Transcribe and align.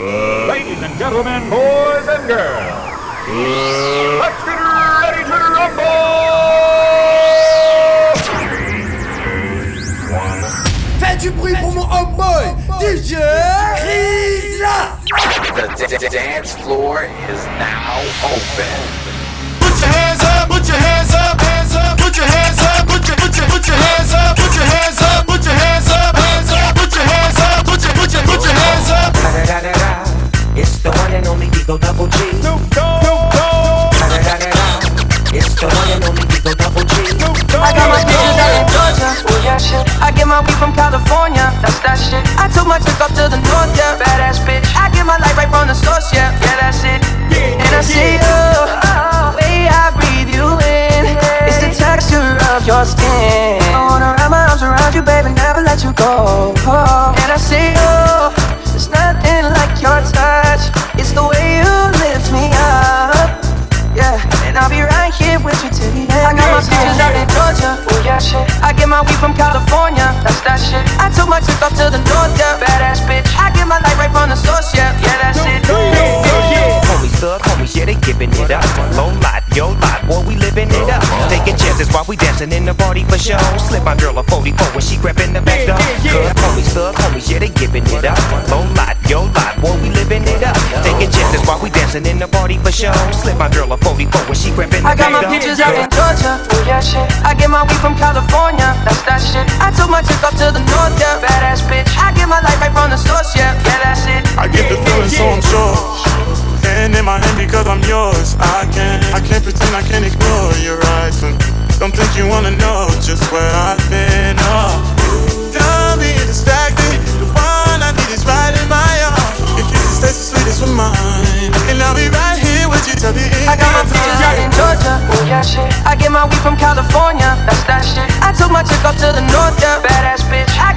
Ladies 0.00 0.80
and 0.82 0.96
gentlemen, 0.98 1.50
boys 1.50 2.08
and 2.08 2.26
girls, 2.26 2.96
let's 4.18 4.44
get 4.46 4.56
ready 4.56 5.24
to 5.28 5.36
rumble! 5.52 5.84
Faites 10.98 11.18
du 11.20 11.30
bruit 11.32 11.54
pour 11.60 11.72
mon 11.72 11.82
homeboy, 11.84 12.46
DJ 12.80 13.18
Rizla! 13.84 14.96
The 15.54 15.86
d- 15.86 15.98
d- 15.98 16.08
dance 16.08 16.54
floor 16.54 17.02
is 17.28 17.44
now 17.60 18.00
open. 18.24 18.80
Put 19.60 19.76
your 19.80 19.92
hands 19.92 20.24
up, 20.24 20.48
put 20.48 20.66
your 20.66 20.78
hands 20.78 21.12
up, 21.14 21.38
hands 21.42 21.76
up, 21.76 21.98
put 21.98 22.16
your 22.16 22.24
hands 22.24 22.58
up, 22.62 22.86
put 22.88 23.06
your 23.06 23.16
put 23.18 23.36
your 23.36 23.46
put 23.48 23.68
your 23.68 23.76
hands 23.76 24.14
up, 24.14 24.34
put 24.38 24.54
your 24.56 24.64
hands 24.64 25.02
up, 25.02 25.26
put 25.26 25.44
your 25.44 25.52
hands 25.54 25.90
up, 25.90 26.16
hands 26.16 26.52
up, 26.52 26.74
put 26.74 26.94
your 26.96 27.04
hands 27.04 27.38
up, 27.38 27.66
put 27.66 27.82
your 27.84 27.92
put 27.92 28.12
your 28.14 28.22
put 28.22 28.42
your 28.42 28.54
hands 28.54 28.90
up. 28.90 29.79
It's 30.60 30.76
the 30.84 30.92
one 30.92 31.12
and 31.16 31.24
only 31.26 31.48
Eagle 31.56 31.78
Double 31.80 32.04
G. 32.04 32.36
Snoop 32.36 32.60
Dogg! 32.76 33.00
It's 35.32 35.56
the 35.56 35.64
one 35.72 35.88
and 35.88 36.04
only 36.04 36.20
Eagle 36.36 36.52
Double 36.52 36.84
G. 36.84 37.00
I 37.56 37.72
got 37.72 37.88
my 37.88 38.04
bitches 38.04 38.36
out 38.36 38.52
in 38.60 38.68
Georgia. 38.68 39.08
Oh 39.24 39.40
yeah, 39.40 39.56
shit. 39.56 39.88
I 40.04 40.12
get 40.12 40.28
my 40.28 40.44
weed 40.44 40.60
from 40.60 40.76
California. 40.76 41.48
That's 41.64 41.80
that 41.80 41.96
shit. 41.96 42.20
I 42.36 42.52
took 42.52 42.68
my 42.68 42.76
trip 42.76 43.00
up 43.00 43.08
to 43.16 43.32
the 43.32 43.40
north, 43.48 43.72
yeah. 43.72 43.96
Badass 43.96 44.44
bitch. 44.44 44.68
I 44.76 44.92
get 44.92 45.08
my 45.08 45.16
light 45.16 45.32
right 45.32 45.48
from 45.48 45.64
the 45.64 45.72
source, 45.72 46.12
yeah. 46.12 46.28
Yeah, 46.44 46.60
that's 46.60 46.84
it. 46.84 47.00
And 47.32 47.72
I 47.72 47.80
see 47.80 48.20
you. 48.20 48.20
The 48.20 49.40
way 49.40 49.64
I 49.64 49.96
breathe 49.96 50.28
you 50.28 50.44
in. 50.60 51.16
It's 51.48 51.56
the 51.64 51.72
texture 51.72 52.36
of 52.52 52.68
your 52.68 52.84
skin. 52.84 53.64
I 53.72 53.80
wanna 53.88 54.12
wrap 54.12 54.28
my 54.28 54.44
arms 54.52 54.60
around 54.60 54.92
you, 54.92 55.00
baby, 55.00 55.32
never 55.32 55.64
let 55.64 55.80
you 55.80 55.96
go. 55.96 56.52
And 57.16 57.32
I 57.32 57.40
see 57.40 57.72
you. 57.72 58.39
There's 58.80 58.92
nothing 58.92 59.44
like 59.44 59.82
your 59.82 60.00
touch. 60.08 60.72
It's 60.96 61.12
the 61.12 61.20
way 61.20 61.60
you 61.60 61.68
lift 62.00 62.32
me 62.32 62.48
up. 62.56 63.44
Yeah, 63.94 64.16
and 64.48 64.56
I'll 64.56 64.70
be 64.70 64.80
right 64.80 65.09
here 65.30 65.40
with 65.46 65.62
you 65.62 65.70
till 65.70 65.90
the 65.94 66.04
end. 66.10 66.26
I 66.26 66.34
got 66.34 66.50
my 66.50 66.60
bitches 66.66 66.98
out 66.98 67.14
in 67.14 67.26
Georgia. 67.30 67.70
Oh 67.78 68.02
yeah, 68.02 68.18
shit. 68.18 68.42
I 68.62 68.74
get 68.74 68.88
my 68.90 69.02
weed 69.06 69.18
from 69.22 69.34
California. 69.34 70.10
That's 70.26 70.42
that 70.42 70.58
shit. 70.58 70.82
I 70.98 71.06
took 71.14 71.30
my 71.30 71.38
trip 71.38 71.62
up 71.62 71.72
to 71.78 71.86
the 71.86 72.02
north, 72.10 72.34
yeah. 72.34 72.58
Badass 72.58 73.06
bitch. 73.06 73.30
I 73.38 73.54
get 73.54 73.66
my 73.70 73.78
light 73.78 73.96
right 73.96 74.10
from 74.10 74.30
the 74.30 74.38
source, 74.38 74.74
yeah. 74.74 74.90
Yeah, 74.98 75.14
that's 75.22 75.38
it. 75.46 75.62
Homies, 76.90 77.14
thug 77.22 77.40
homies, 77.46 77.76
yeah, 77.76 77.86
they 77.86 77.94
giving 78.02 78.32
it 78.34 78.50
up. 78.50 78.66
Low 78.98 79.14
lot, 79.22 79.46
yo 79.54 79.70
lot, 79.78 80.02
boy, 80.08 80.20
we 80.26 80.34
living 80.36 80.68
it 80.68 80.90
up. 80.90 81.02
Taking 81.30 81.56
chances 81.56 81.86
while 81.94 82.04
we 82.08 82.16
dancing 82.16 82.50
in 82.50 82.64
the 82.64 82.74
party 82.74 83.04
for 83.04 83.18
show. 83.18 83.38
Slip 83.58 83.84
my 83.84 83.94
girl 83.94 84.18
a 84.18 84.24
44 84.24 84.74
when 84.74 84.82
she 84.82 84.96
grabbing 84.98 85.32
the 85.32 85.40
back 85.40 85.66
door. 85.66 85.78
Good 86.02 86.34
homies, 86.42 86.74
thug 86.74 86.94
homies, 86.96 87.30
yeah, 87.30 87.38
they 87.38 87.50
giving 87.54 87.86
it 87.86 88.04
up. 88.04 88.18
Low 88.50 88.66
lot, 88.74 88.96
yo 89.06 89.30
lot, 89.30 89.54
boy, 89.62 89.78
we 89.82 89.90
living 89.94 90.24
it 90.26 90.42
up. 90.42 90.56
Taking 90.82 91.10
chances 91.12 91.40
while 91.46 91.60
we 91.62 91.70
dancing 91.70 92.06
in 92.06 92.18
the 92.18 92.26
party 92.26 92.58
for 92.58 92.72
show. 92.72 92.92
Slip 93.22 93.38
my 93.38 93.48
girl 93.48 93.72
a 93.72 93.76
44 93.78 94.26
when 94.26 94.34
she 94.34 94.50
grabbing 94.50 94.82
the 94.82 94.88
I 94.88 94.96
got 94.96 95.12
back 95.12 95.19
my 95.26 95.38
door. 95.38 95.66
out 95.66 95.76
in 95.76 95.88
Georgia. 95.90 96.32
Oh 96.40 96.64
yeah, 96.64 96.80
shit. 96.80 97.04
I 97.24 97.34
get 97.34 97.50
my 97.50 97.62
weed 97.64 97.80
from 97.80 97.96
California. 97.96 98.72
That's 98.86 99.02
that 99.04 99.20
shit. 99.20 99.44
I 99.60 99.68
took 99.74 99.90
my 99.90 100.00
trip 100.00 100.22
up 100.24 100.34
to 100.40 100.48
the 100.52 100.62
north, 100.72 100.94
yeah. 100.96 101.20
Badass 101.20 101.66
bitch. 101.68 101.88
I 101.98 102.12
get 102.16 102.28
my 102.28 102.40
life 102.40 102.60
right 102.60 102.72
from 102.72 102.90
the 102.90 103.00
source, 103.00 103.36
yeah. 103.36 103.52
Yeah, 103.66 103.80
that's 103.84 104.06
it. 104.08 104.22
I 104.38 104.48
get 104.48 104.68
the 104.72 104.78
feeling 104.80 105.10
so 105.12 105.24
I'm 105.28 105.42
sure. 105.44 105.76
Hand 106.64 106.96
in 106.96 107.04
my 107.04 107.18
hand 107.18 107.36
because 107.36 107.66
I'm 107.66 107.82
yours. 107.84 108.36
I 108.38 108.68
can't, 108.72 109.02
I 109.12 109.20
can't 109.20 109.42
pretend 109.42 109.74
I 109.76 109.82
can't 109.82 110.04
ignore 110.04 110.52
your 110.62 110.80
eyes. 111.00 111.22
And 111.22 111.36
don't 111.80 111.92
think 111.92 112.12
you 112.16 112.28
wanna 112.28 112.52
know 112.56 112.88
just 113.00 113.24
where 113.32 113.50
I've 113.52 113.80
been. 113.90 114.36
Oh. 114.40 115.30
Don't 115.50 115.98
be 115.98 116.12
distracted. 116.28 117.00
The 117.18 117.26
one 117.34 117.80
I 117.82 117.90
need 117.96 118.12
is 118.14 118.22
right 118.24 118.54
in 118.54 118.68
my 118.68 118.94
arms. 119.10 119.40
Your 119.58 119.66
kisses 119.66 119.98
taste 119.98 120.18
the 120.20 120.26
sweetest 120.36 120.62
with 120.62 120.74
mine, 120.76 121.50
and 121.66 121.82
I'll 121.82 121.96
be 121.96 122.06
right 122.06 122.38
here 122.38 122.68
with 122.70 122.86
you 122.86 122.94
till 122.94 123.12
the 123.12 123.24
end. 123.24 123.50
I 123.50 123.56
got 123.58 123.72
my 123.74 123.82
of 123.82 123.90
bitches 123.90 124.20
out 124.22 124.38
in. 124.38 124.50
Georgia. 124.54 125.09
Yeah, 125.40 125.64
shit. 125.64 125.86
I 125.88 125.96
get 125.96 126.12
my 126.12 126.28
weed 126.28 126.42
from 126.44 126.56
California. 126.60 127.32
That's 127.48 127.64
that 127.64 127.80
shit. 127.80 128.04
I 128.20 128.28
took 128.28 128.52
my 128.52 128.60
chick 128.60 128.84
up 128.84 128.92
to 129.00 129.08
the 129.08 129.24
north, 129.32 129.56
yeah. 129.56 129.80
Badass 129.80 130.20
bitch. 130.28 130.52
I 130.60 130.76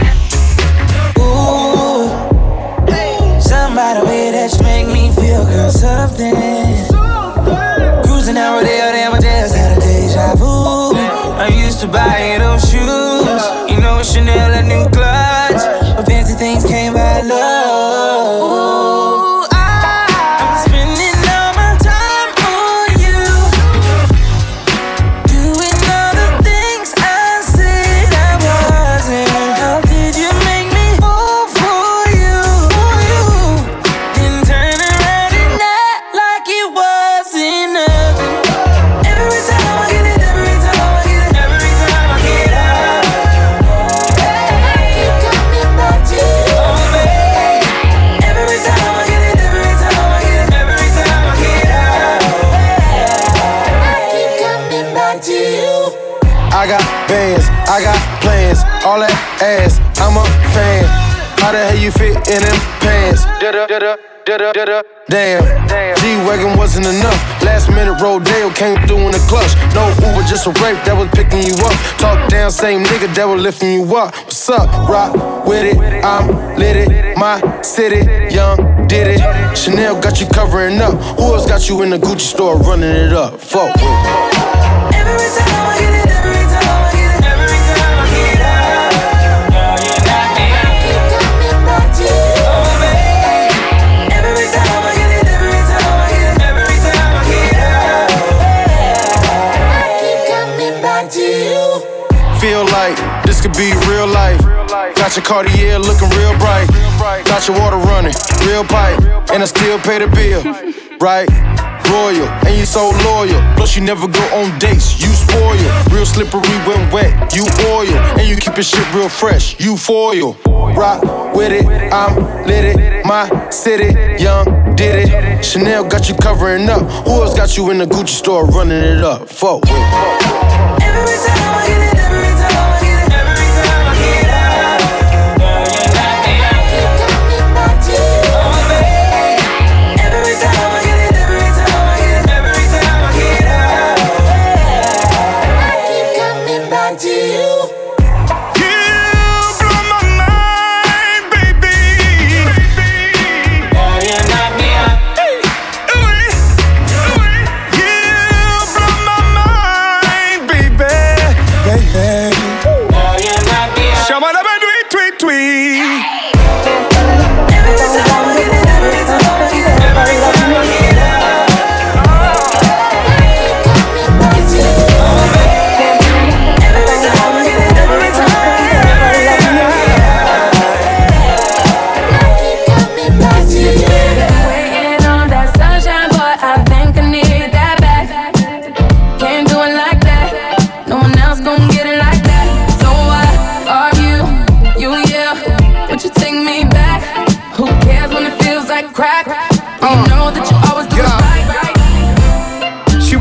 Somebody 3.81 4.07
way 4.07 4.31
that 4.31 4.53
you 4.53 4.63
make 4.63 4.87
me 4.87 5.11
feel, 5.15 5.43
girl, 5.45 5.71
something. 5.71 6.35
Cruising 8.03 8.35
down 8.35 8.57
Rodeo, 8.57 8.91
damn, 8.93 9.13
I 9.13 9.19
just 9.19 9.55
had 9.55 9.77
a 9.77 9.81
deja 9.81 10.35
vu. 10.35 10.93
I 11.41 11.47
used 11.47 11.79
to 11.81 11.87
buy 11.87 12.37
those 12.39 12.61
shoes, 12.69 13.41
you 13.71 13.81
know, 13.81 14.03
Chanel, 14.03 14.53
a 14.53 14.61
new 14.61 14.87
clutch. 14.91 15.10
Damn, 65.09 65.43
G-Wagon 65.97 66.57
wasn't 66.57 66.85
enough. 66.87 67.43
Last 67.43 67.69
minute 67.69 67.99
Rodeo 68.01 68.49
came 68.51 68.77
through 68.87 68.99
in 68.99 69.11
the 69.11 69.25
clutch. 69.27 69.51
No 69.75 69.89
Uber, 70.07 70.23
just 70.27 70.47
a 70.47 70.51
Wraith 70.61 70.83
that 70.85 70.95
was 70.95 71.09
picking 71.11 71.43
you 71.43 71.55
up. 71.65 71.73
Talk 71.99 72.29
down, 72.29 72.49
same 72.51 72.83
nigga 72.83 73.13
that 73.15 73.25
was 73.25 73.41
lifting 73.41 73.73
you 73.73 73.95
up. 73.95 74.15
What's 74.15 74.49
up? 74.49 74.69
Rock 74.87 75.45
with 75.45 75.65
it, 75.65 75.77
I'm 76.03 76.55
lit 76.57 76.77
it. 76.77 77.17
My 77.17 77.61
city, 77.61 78.05
young, 78.33 78.87
did 78.87 79.07
it. 79.07 79.57
Chanel 79.57 79.99
got 79.99 80.21
you 80.21 80.27
covering 80.27 80.79
up. 80.79 80.93
Who 81.17 81.33
else 81.33 81.45
got 81.45 81.67
you 81.67 81.81
in 81.81 81.89
the 81.89 81.97
Gucci 81.97 82.21
store 82.21 82.57
running 82.57 82.89
it 82.89 83.13
up? 83.13 83.39
Fuck. 83.41 83.75
Every 84.93 85.29
time 85.37 85.70
could 103.41 103.57
be 103.57 103.73
real 103.89 104.07
life. 104.07 104.39
Got 104.95 105.15
your 105.15 105.25
Cartier 105.25 105.79
looking 105.79 106.09
real 106.17 106.37
bright. 106.37 106.69
Got 107.25 107.47
your 107.47 107.57
water 107.59 107.77
running, 107.77 108.13
real 108.45 108.63
pipe. 108.63 109.01
And 109.33 109.41
I 109.41 109.45
still 109.45 109.79
pay 109.79 109.97
the 109.99 110.07
bill, 110.07 110.43
right? 110.99 111.27
Royal, 111.89 112.27
and 112.45 112.55
you 112.55 112.65
so 112.65 112.91
loyal. 113.03 113.41
Plus, 113.57 113.75
you 113.75 113.81
never 113.81 114.07
go 114.07 114.21
on 114.37 114.57
dates, 114.59 115.01
you 115.01 115.09
spoil. 115.09 115.57
Real 115.91 116.05
slippery 116.05 116.55
when 116.67 116.89
wet, 116.91 117.35
you 117.35 117.43
oil. 117.67 117.97
And 118.17 118.29
you 118.29 118.37
keep 118.37 118.55
your 118.55 118.63
shit 118.63 118.93
real 118.93 119.09
fresh, 119.09 119.59
you 119.59 119.75
foil. 119.75 120.37
Rock 120.45 121.01
with 121.35 121.51
it, 121.51 121.65
I'm 121.91 122.45
lit 122.45 122.77
it. 122.77 123.05
My 123.05 123.49
city, 123.49 124.23
young, 124.23 124.75
did 124.75 125.09
it. 125.09 125.43
Chanel 125.43 125.83
got 125.83 126.07
you 126.07 126.15
covering 126.15 126.69
up. 126.69 126.83
Who 127.05 127.23
else 127.23 127.35
got 127.35 127.57
you 127.57 127.71
in 127.71 127.79
the 127.79 127.85
Gucci 127.85 128.09
store 128.09 128.45
running 128.45 128.83
it 128.83 129.03
up? 129.03 129.27
Fuck 129.27 129.61
with 129.61 129.71
it. 129.71 130.81
Every 130.83 131.17
time 131.27 131.50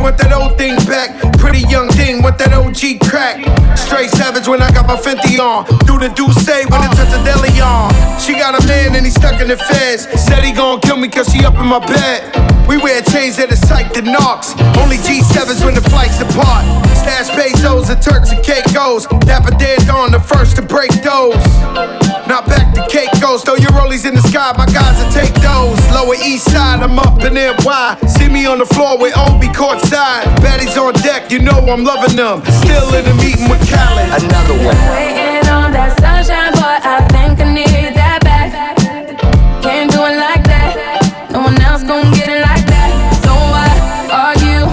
want 0.01 0.17
that 0.19 0.33
old 0.33 0.57
thing 0.57 0.77
back. 0.87 1.11
Pretty 1.39 1.61
young 1.69 1.90
want 2.19 2.39
that 2.39 2.51
OG 2.51 2.99
crack. 3.07 3.39
Straight 3.79 4.11
savage 4.11 4.49
when 4.49 4.63
I 4.63 4.71
got 4.75 4.87
my 4.87 4.99
Fenty 4.99 5.39
on. 5.39 5.63
Do 5.87 5.99
the 5.99 6.11
do 6.11 6.27
say 6.43 6.67
when 6.67 6.83
it 6.83 6.91
touch 6.99 7.15
a 7.15 7.21
deli 7.23 7.55
on. 7.63 7.95
She 8.19 8.35
got 8.35 8.59
a 8.59 8.63
man 8.67 8.97
and 8.97 9.07
he 9.07 9.13
stuck 9.13 9.41
in 9.41 9.47
the 9.47 9.57
feds. 9.57 10.11
Said 10.19 10.43
he 10.43 10.51
gon' 10.51 10.81
kill 10.81 10.97
me 10.97 11.07
cause 11.07 11.31
she 11.31 11.45
up 11.45 11.55
in 11.55 11.67
my 11.67 11.79
bed. 11.79 12.35
We 12.67 12.79
wear 12.79 13.03
chains 13.03 13.37
that 13.39 13.51
are 13.51 13.63
psyched 13.67 13.99
and 13.99 14.11
knocks. 14.11 14.55
Only 14.79 14.97
G7s 15.03 15.63
when 15.67 15.75
the 15.75 15.83
flights 15.83 16.19
depart. 16.23 16.63
Stash 16.97 17.31
pesos 17.35 17.91
and 17.91 18.01
Turks 18.01 18.31
and 18.31 18.43
Caicos. 18.43 19.07
Dapper 19.27 19.55
dead 19.59 19.89
on 19.91 20.13
the 20.13 20.21
first 20.21 20.57
to 20.57 20.63
break 20.63 20.91
those. 21.03 21.35
Now 22.31 22.47
back 22.47 22.71
to 22.79 22.87
Caicos. 22.87 23.43
Throw 23.43 23.59
your 23.59 23.75
rollies 23.75 24.07
in 24.07 24.15
the 24.15 24.23
sky, 24.23 24.55
my 24.57 24.67
guys 24.71 24.95
will 25.03 25.11
take 25.11 25.35
those. 25.43 25.77
Lower 25.91 26.15
east 26.23 26.47
side, 26.47 26.79
I'm 26.79 26.99
up 26.99 27.19
in 27.27 27.35
NY. 27.35 27.99
See 28.07 28.29
me 28.31 28.47
on 28.47 28.59
the 28.63 28.67
floor 28.67 28.97
with 28.97 29.19
Obi 29.19 29.51
courtside. 29.51 30.31
Baddies 30.39 30.79
on 30.79 30.95
deck, 31.03 31.33
you 31.33 31.43
know 31.43 31.59
I'm 31.59 31.83
loving 31.83 32.00
them. 32.09 32.43
Still 32.63 32.95
in 32.95 33.05
the 33.05 33.15
meeting 33.21 33.49
with 33.49 33.61
Khaled. 33.69 34.09
Another 34.23 34.57
one. 34.65 34.77
Waiting 34.91 35.49
on 35.51 35.73
that 35.73 35.93
sunshine, 36.01 36.53
but 36.53 36.81
I 36.85 37.01
think 37.13 37.41
I 37.41 37.53
need 37.53 37.95
that 37.95 38.21
back. 38.25 38.51
Can't 39.63 39.91
do 39.91 39.99
it 40.05 40.17
like 40.17 40.45
that. 40.45 41.29
No 41.33 41.41
one 41.41 41.61
else 41.61 41.83
gon' 41.85 42.11
get 42.13 42.29
it 42.29 42.43
like 42.43 42.65
that. 42.67 42.91
So 43.25 43.33
why 43.53 43.69
argue? 44.11 44.65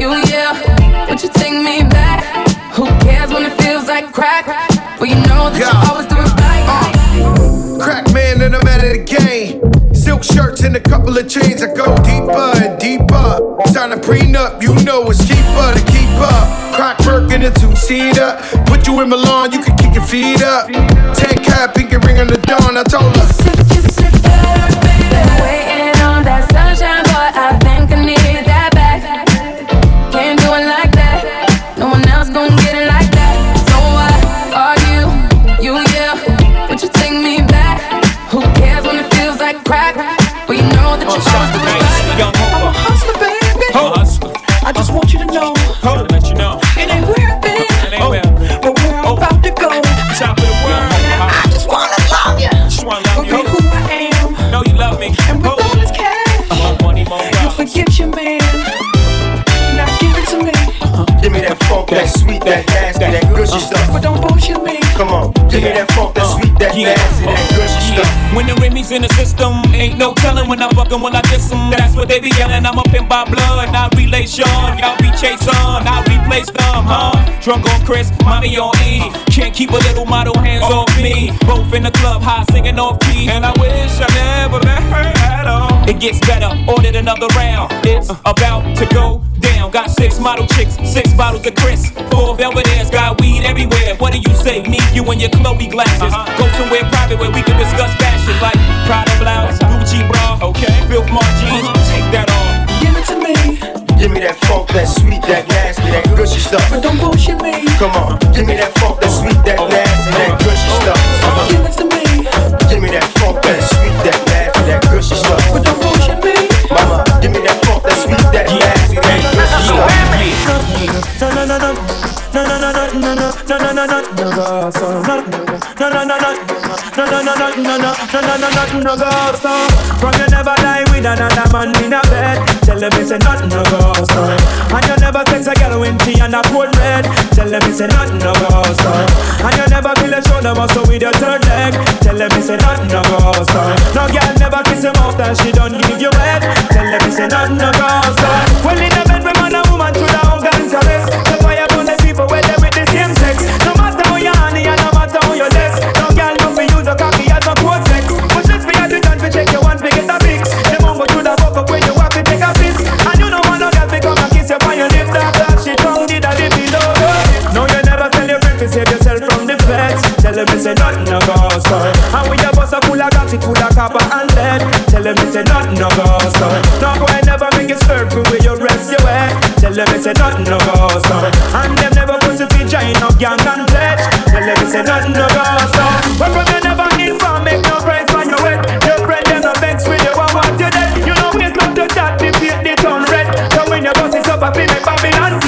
You 0.00 0.12
yeah, 0.28 1.08
Would 1.08 1.22
you 1.22 1.30
take 1.30 1.52
me 1.54 1.82
back. 1.88 2.22
Who 2.74 2.86
cares 3.00 3.32
when 3.32 3.44
it 3.46 3.54
feels 3.62 3.86
like 3.88 4.12
crack? 4.12 4.46
But 4.98 5.08
you 5.08 5.16
know 5.16 5.50
that 5.50 5.58
Yeah. 5.58 5.72
you 5.72 5.90
always 5.90 6.06
do 6.06 6.16
it 6.16 6.32
right. 6.40 6.64
Uh, 6.68 7.78
crack 7.82 8.12
man 8.12 8.42
and 8.42 8.54
I'm 8.54 8.66
out 8.68 8.84
of 8.84 8.90
the 8.92 9.02
game. 9.04 9.62
Silk 9.94 10.22
shirts 10.22 10.62
and 10.62 10.76
a 10.76 10.80
couple 10.80 11.16
of 11.16 11.28
chains. 11.28 11.62
I 11.62 11.72
go 11.74 11.94
deeper 12.04 12.52
and 12.62 12.78
deeper. 12.78 13.35
Sign 13.86 13.96
a 13.96 14.02
prenup, 14.02 14.60
you 14.60 14.74
know 14.84 15.08
it's 15.10 15.24
cheaper 15.28 15.72
to 15.72 15.92
keep 15.92 16.10
up. 16.18 16.74
Crack 16.74 16.98
work 17.06 17.30
in 17.30 17.42
a 17.42 17.52
two 17.52 17.76
seater. 17.76 18.36
Put 18.66 18.84
you 18.88 19.00
in 19.00 19.08
Milan, 19.08 19.52
you 19.52 19.62
can 19.62 19.76
kick 19.76 19.94
your 19.94 20.04
feet 20.04 20.42
up. 20.42 20.66
Ten 21.14 21.36
cap, 21.44 21.76
pinky 21.76 21.96
ring 21.98 22.18
on 22.18 22.26
the 22.26 22.38
dawn. 22.38 22.76
I 22.76 22.82
told 22.82 23.14
her. 23.16 24.55
That 62.46 62.62
sweet, 62.62 62.74
that 62.74 62.98
nasty, 62.98 63.04
that 63.10 63.34
gushy 63.34 63.56
uh. 63.56 63.58
stuff. 63.58 63.92
but 63.92 64.02
don't 64.02 64.20
bullshit 64.22 64.62
me. 64.62 64.78
Come 64.94 65.08
on, 65.08 65.32
give 65.50 65.62
me 65.62 65.70
that 65.74 65.90
funk, 65.92 66.14
that 66.14 66.26
sweet, 66.26 66.58
that 66.58 66.74
Yeah. 66.76 66.94
nasty, 66.94 67.24
that 67.26 67.48
gushy 67.50 67.92
Yeah. 67.92 68.02
stuff. 68.02 68.25
When 68.36 68.46
the 68.46 68.54
Remy's 68.60 68.90
in 68.90 69.00
the 69.00 69.08
system, 69.14 69.54
ain't 69.72 69.96
no 69.96 70.12
telling 70.12 70.46
when 70.46 70.60
I 70.60 70.68
fuck 70.76 70.92
'em, 70.92 71.00
when 71.00 71.16
I 71.16 71.22
diss 71.22 71.50
'em. 71.50 71.70
That's 71.70 71.94
what 71.96 72.06
they 72.06 72.20
be 72.20 72.28
yelling. 72.36 72.66
I'm 72.66 72.78
up 72.78 72.92
in 72.92 73.08
by 73.08 73.24
blood, 73.24 73.72
not 73.72 73.96
relation. 73.96 74.44
Y'all 74.76 74.94
be 74.98 75.10
chase 75.16 75.48
on, 75.48 75.88
I 75.88 76.04
replace 76.04 76.50
them, 76.50 76.84
huh? 76.84 77.16
Drunk 77.40 77.64
on 77.72 77.80
Chris, 77.86 78.12
mommy 78.22 78.58
on 78.58 78.76
E. 78.84 79.10
Can't 79.30 79.54
keep 79.54 79.70
a 79.70 79.80
little 79.88 80.04
model 80.04 80.36
hands 80.38 80.64
off 80.64 80.94
me. 80.98 81.32
Both 81.46 81.72
in 81.72 81.84
the 81.84 81.90
club, 81.92 82.20
high 82.20 82.44
singing 82.52 82.78
off 82.78 83.00
key. 83.00 83.26
And 83.30 83.42
I 83.46 83.52
wish 83.52 83.94
I 84.04 84.08
never 84.12 84.60
met 84.66 84.82
her 84.92 85.12
at 85.32 85.46
all. 85.46 85.88
It 85.88 85.98
gets 85.98 86.20
better, 86.26 86.50
ordered 86.68 86.96
another 86.96 87.28
round. 87.28 87.72
It's 87.86 88.10
about 88.26 88.76
to 88.76 88.84
go 88.92 89.22
down. 89.40 89.70
Got 89.70 89.90
six 89.90 90.20
model 90.20 90.46
chicks, 90.48 90.76
six 90.84 91.14
bottles 91.14 91.46
of 91.46 91.54
Chris. 91.54 91.88
Four 92.10 92.36
Belvedere's, 92.36 92.90
got 92.90 93.18
weed 93.18 93.44
everywhere. 93.44 93.94
What 93.96 94.12
do 94.12 94.18
you 94.18 94.34
say? 94.36 94.60
Me, 94.60 94.78
you, 94.92 95.02
and 95.10 95.22
your 95.22 95.30
Chloe 95.30 95.68
glasses. 95.68 96.12
Uh-huh. 96.12 96.36
Go 96.36 96.44
somewhere 96.58 96.84
private 96.90 97.18
where 97.18 97.30
we 97.30 97.40
can 97.40 97.56
discuss 97.56 97.94
fashion 97.96 98.25
like 98.42 98.58
Prada 98.86 99.12
blouse, 99.18 99.58
Gucci 99.58 100.02
bra, 100.08 100.38
okay, 100.42 100.72
Filth 100.88 101.10
Mart 101.10 101.26
jeans. 101.40 101.68
Take 101.90 102.08
that 102.14 102.28
off. 102.30 102.66
Give 102.82 102.94
it 102.96 103.06
to 103.10 103.16
me, 103.18 103.34
Give 103.98 104.10
me 104.12 104.20
that 104.20 104.36
funk, 104.46 104.68
that 104.76 104.86
sweet, 104.88 105.22
that 105.26 105.48
nasty, 105.48 105.88
that 105.90 106.04
gushy 106.16 106.40
stuff. 106.40 106.62
but 106.70 106.82
don't 106.82 106.98
bullshit 106.98 107.40
me. 107.40 107.64
Come 107.80 107.92
on, 107.96 108.18
give 108.34 108.46
me 108.46 108.56
that 108.56 108.72
funk, 108.78 109.00
that 109.00 109.10
sweet, 109.10 109.38
that 109.48 109.56
nasty, 109.56 110.10
that 110.20 110.36
gushy 110.42 110.70
stuff. 110.82 111.00
Give 111.48 111.64
it 111.64 111.74
to 111.80 111.84
me, 111.88 112.04
Give 112.68 112.80
me 112.82 112.90
that 112.92 113.08
funk, 113.18 113.40
that 113.42 113.60
sweet, 113.72 113.96
that 114.04 114.18
nasty, 114.28 114.62
that 114.68 114.82
gushy 114.90 115.16
stuff. 115.16 115.40
but 115.52 115.64
don't 115.64 115.78
bullshit 115.80 116.20
me. 116.22 116.36
Mama, 116.68 117.02
give 117.22 117.32
me 117.32 117.40
that 117.46 117.56
funk, 117.64 117.82
that 117.88 117.96
sweet, 118.04 118.20
that 118.36 118.46
nasty, 118.52 118.96
that 119.00 119.20
gushy 119.32 119.60
stuff. 119.64 120.06
No, 121.20 121.28
no, 121.32 121.46
no, 121.46 121.56
no. 121.58 121.70
No, 122.36 122.44
no, 122.44 122.58
no, 122.60 122.68
no, 122.70 122.84
no, 123.00 123.14
no, 123.16 123.32
no, 123.48 123.56
no, 123.56 123.72
no, 123.72 123.86
no, 123.86 124.00
no, 124.12 124.36
go, 124.36 124.70
so, 124.70 125.00
no, 125.00 125.24
no, 125.24 125.44
no, 125.44 125.56
no, 125.80 125.88
no, 125.88 126.04
no, 126.04 126.16
no, 126.20 126.55
no, 126.66 127.04
no, 127.06 127.22
no, 127.22 127.34
no, 127.34 127.48
no, 127.54 127.76
no, 127.78 127.92
no, 128.12 128.36
no, 128.36 128.48
no, 128.50 128.80
no, 128.82 128.92
go, 128.96 129.10
so. 129.38 129.52
From 130.02 130.14
you 130.18 130.26
never 130.30 130.54
lie 130.62 130.84
with 130.90 131.06
another 131.06 131.46
man 131.52 131.70
in 131.82 131.92
a 131.92 132.00
bed. 132.10 132.42
Tell 132.66 132.78
them 132.78 132.90
it's 132.98 133.10
a 133.10 133.18
nothing 133.18 133.50
no 133.50 133.62
go, 133.70 133.94
so. 134.02 134.22
And 134.74 134.84
you 134.86 134.96
never 134.98 135.22
sex 135.30 135.46
a 135.46 135.54
girl 135.54 135.80
when 135.80 135.98
she 136.00 136.18
and 136.18 136.34
a 136.34 136.42
cold 136.50 136.74
red. 136.76 137.04
Tell 137.32 137.48
them 137.48 137.62
it's 137.64 137.80
a 137.80 137.86
nothing 137.86 138.18
no 138.18 138.32
go, 138.34 138.62
so. 138.82 138.90
And 139.46 139.54
you 139.54 139.66
never 139.70 139.92
feel 140.00 140.14
a 140.14 140.20
shoulder 140.26 140.54
muscle 140.54 140.84
with 140.90 141.02
your 141.02 141.14
third 141.22 141.44
leg. 141.46 141.74
Tell 142.02 142.16
them 142.16 142.30
it's 142.34 142.48
a 142.48 142.56
nothing 142.56 142.88
no 142.88 143.02
go, 143.06 143.32
so. 143.46 143.62
No 143.94 144.02
girl 144.10 144.32
never 144.38 144.62
kiss 144.66 144.82
him 144.82 144.96
off 144.98 145.16
that 145.18 145.36
she 145.38 145.52
don't 145.52 145.78
give 145.78 146.00
you 146.02 146.10
head. 146.18 146.42
Tell 146.74 146.86
them 146.86 147.02
it's 147.06 147.18
a 147.18 147.28
nothing 147.28 147.58
no 147.58 147.70
go, 147.78 147.88
so. 148.18 148.28
Well 148.66 148.80
in 148.80 148.92
a 148.92 149.15
them 170.36 170.52
it's 170.52 170.66
a 170.68 170.74
nothing 170.76 171.08
no 171.08 171.18
go 171.24 171.48
so. 171.64 171.80
And 172.12 172.28
with 172.28 172.44
your 172.44 172.52
bus 172.52 172.72
a 172.76 172.78
full 172.84 173.00
of 173.00 173.08
it 173.08 173.40
full 173.40 173.56
of 173.56 173.72
copper 173.72 174.04
and 174.04 174.28
lead. 174.36 174.60
Tell 174.92 175.02
them 175.02 175.16
it's 175.16 175.32
a 175.32 175.42
nothing 175.48 175.80
no 175.80 175.88
go 175.96 176.04
so. 176.36 176.46
No 176.76 176.92
boy 177.00 177.16
never 177.24 177.48
make 177.56 177.72
swerve 177.80 178.12
from 178.12 178.28
where 178.28 178.44
you 178.44 178.52
rest 178.60 178.92
your 178.92 179.00
head. 179.08 179.32
Tell 179.56 179.72
them 179.72 179.88
it's 179.96 180.04
a 180.04 180.12
nothing 180.12 180.44
no 180.44 180.60
go 180.60 180.92
so. 181.08 181.16
And 181.56 181.72
them 181.80 181.92
never 181.96 182.20
put 182.20 182.36
to 182.36 182.46
feed 182.52 182.68
giant 182.68 183.00
no 183.00 183.08
gang 183.16 183.40
and 183.40 183.64
pledge. 183.64 184.04
Tell 184.28 184.44
them 184.44 184.60
it's 184.60 184.76
a 184.76 184.82
nothing 184.84 185.16
no 185.16 185.24
go 185.32 185.44
so. 185.72 185.84
But 186.20 186.28
from 186.36 186.44
you 186.52 186.60
never 186.68 186.88
inform, 187.00 187.40
make 187.48 187.64
no 187.64 187.80
price 187.80 188.12
on 188.12 188.28
your 188.28 188.42
head. 188.44 188.60
Your 188.84 189.00
friend 189.08 189.24
them 189.24 189.40
no 189.40 189.52
vex 189.56 189.88
with 189.88 190.04
you 190.04 190.12
and 190.12 190.32
want 190.36 190.60
you 190.60 190.68
dead. 190.68 190.90
You 191.00 191.16
know 191.16 191.32
it's 191.32 191.56
not 191.56 191.72
to 191.80 191.88
that, 191.96 192.20
paint 192.20 192.36
the 192.36 192.76
turn 192.76 193.08
red. 193.08 193.32
So 193.56 193.64
when 193.72 193.88
your 193.88 193.96
boss 193.96 194.12
is 194.12 194.28
up, 194.28 194.44
I 194.44 194.52
feel 194.52 194.68
make 194.68 194.84
Babylon 194.84 195.40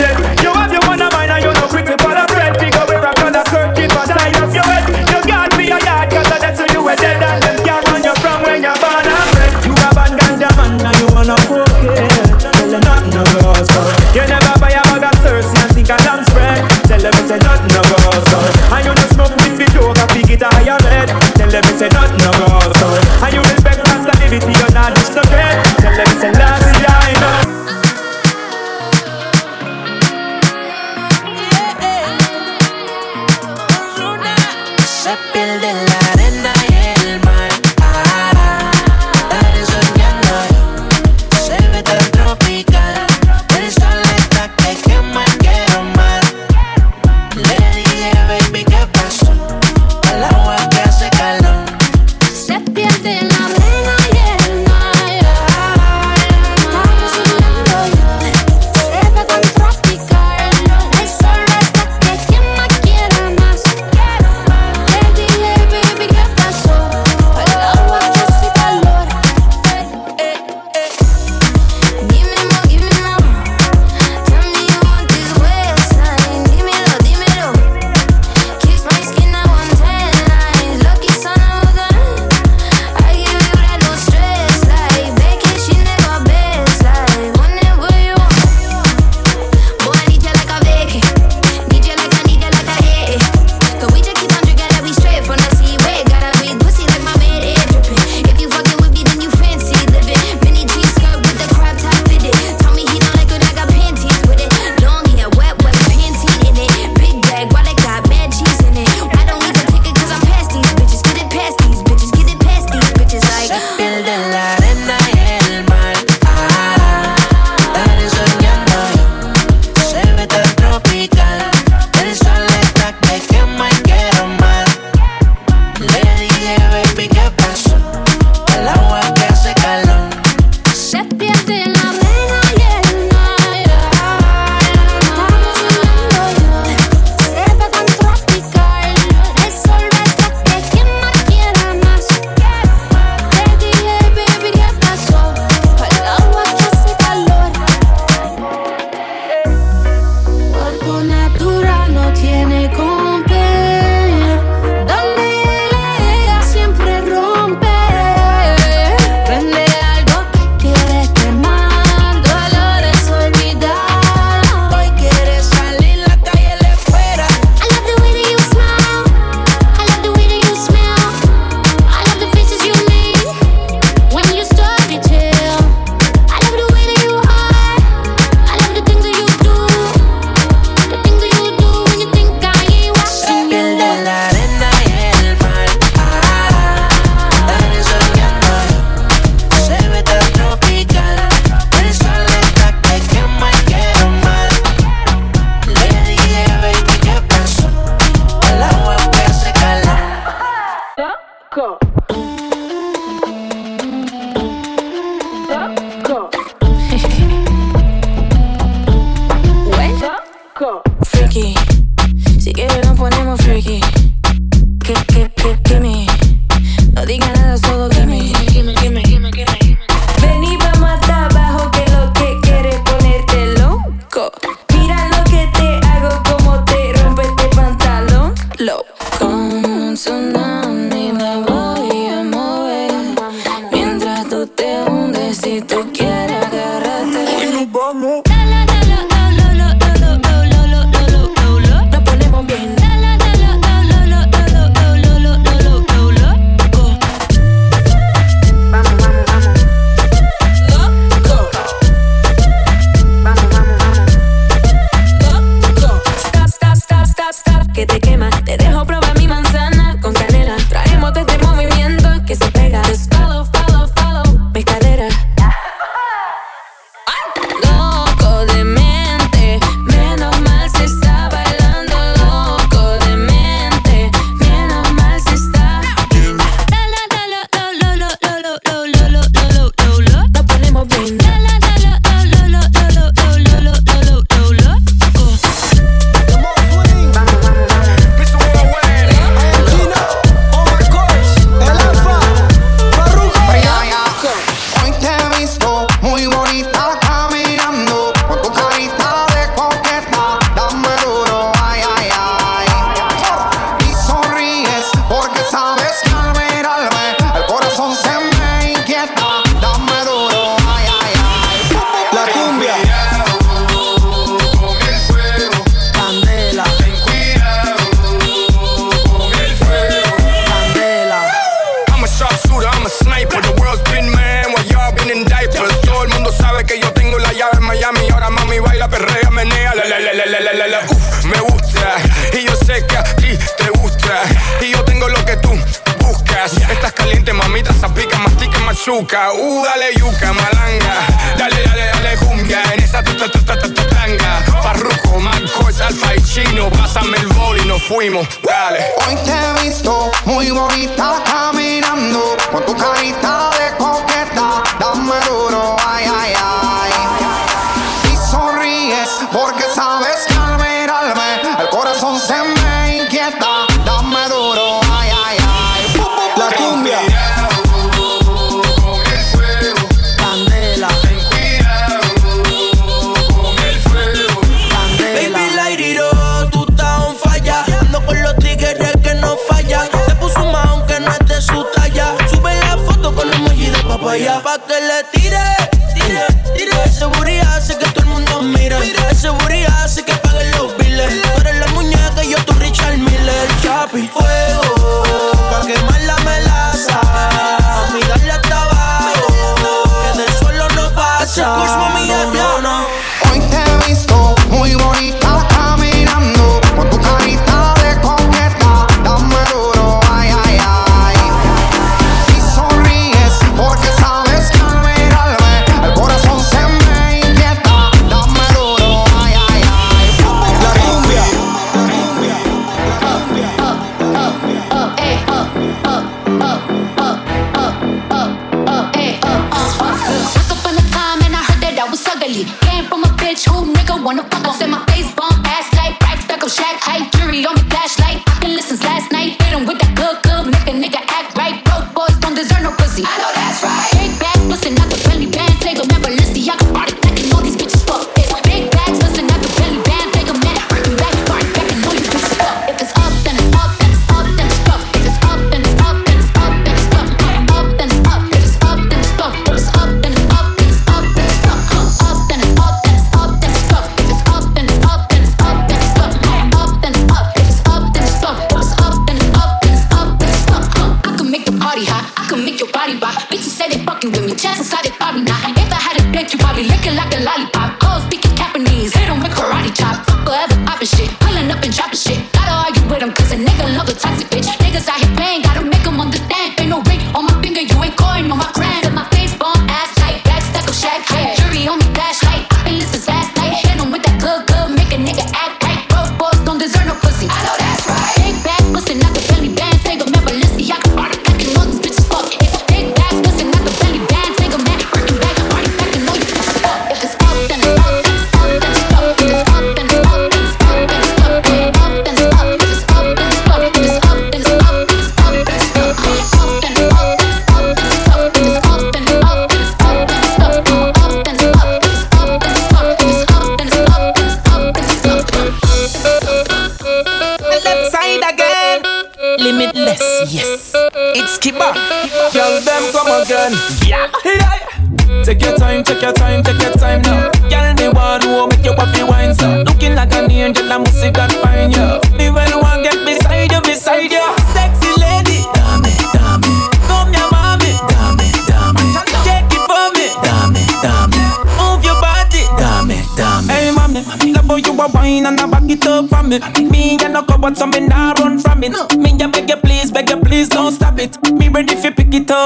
finger, 487.59 487.75
you 487.75 487.83
ain't 487.83 487.97
coin 487.97 488.31
on 488.31 488.39
my 488.39 488.58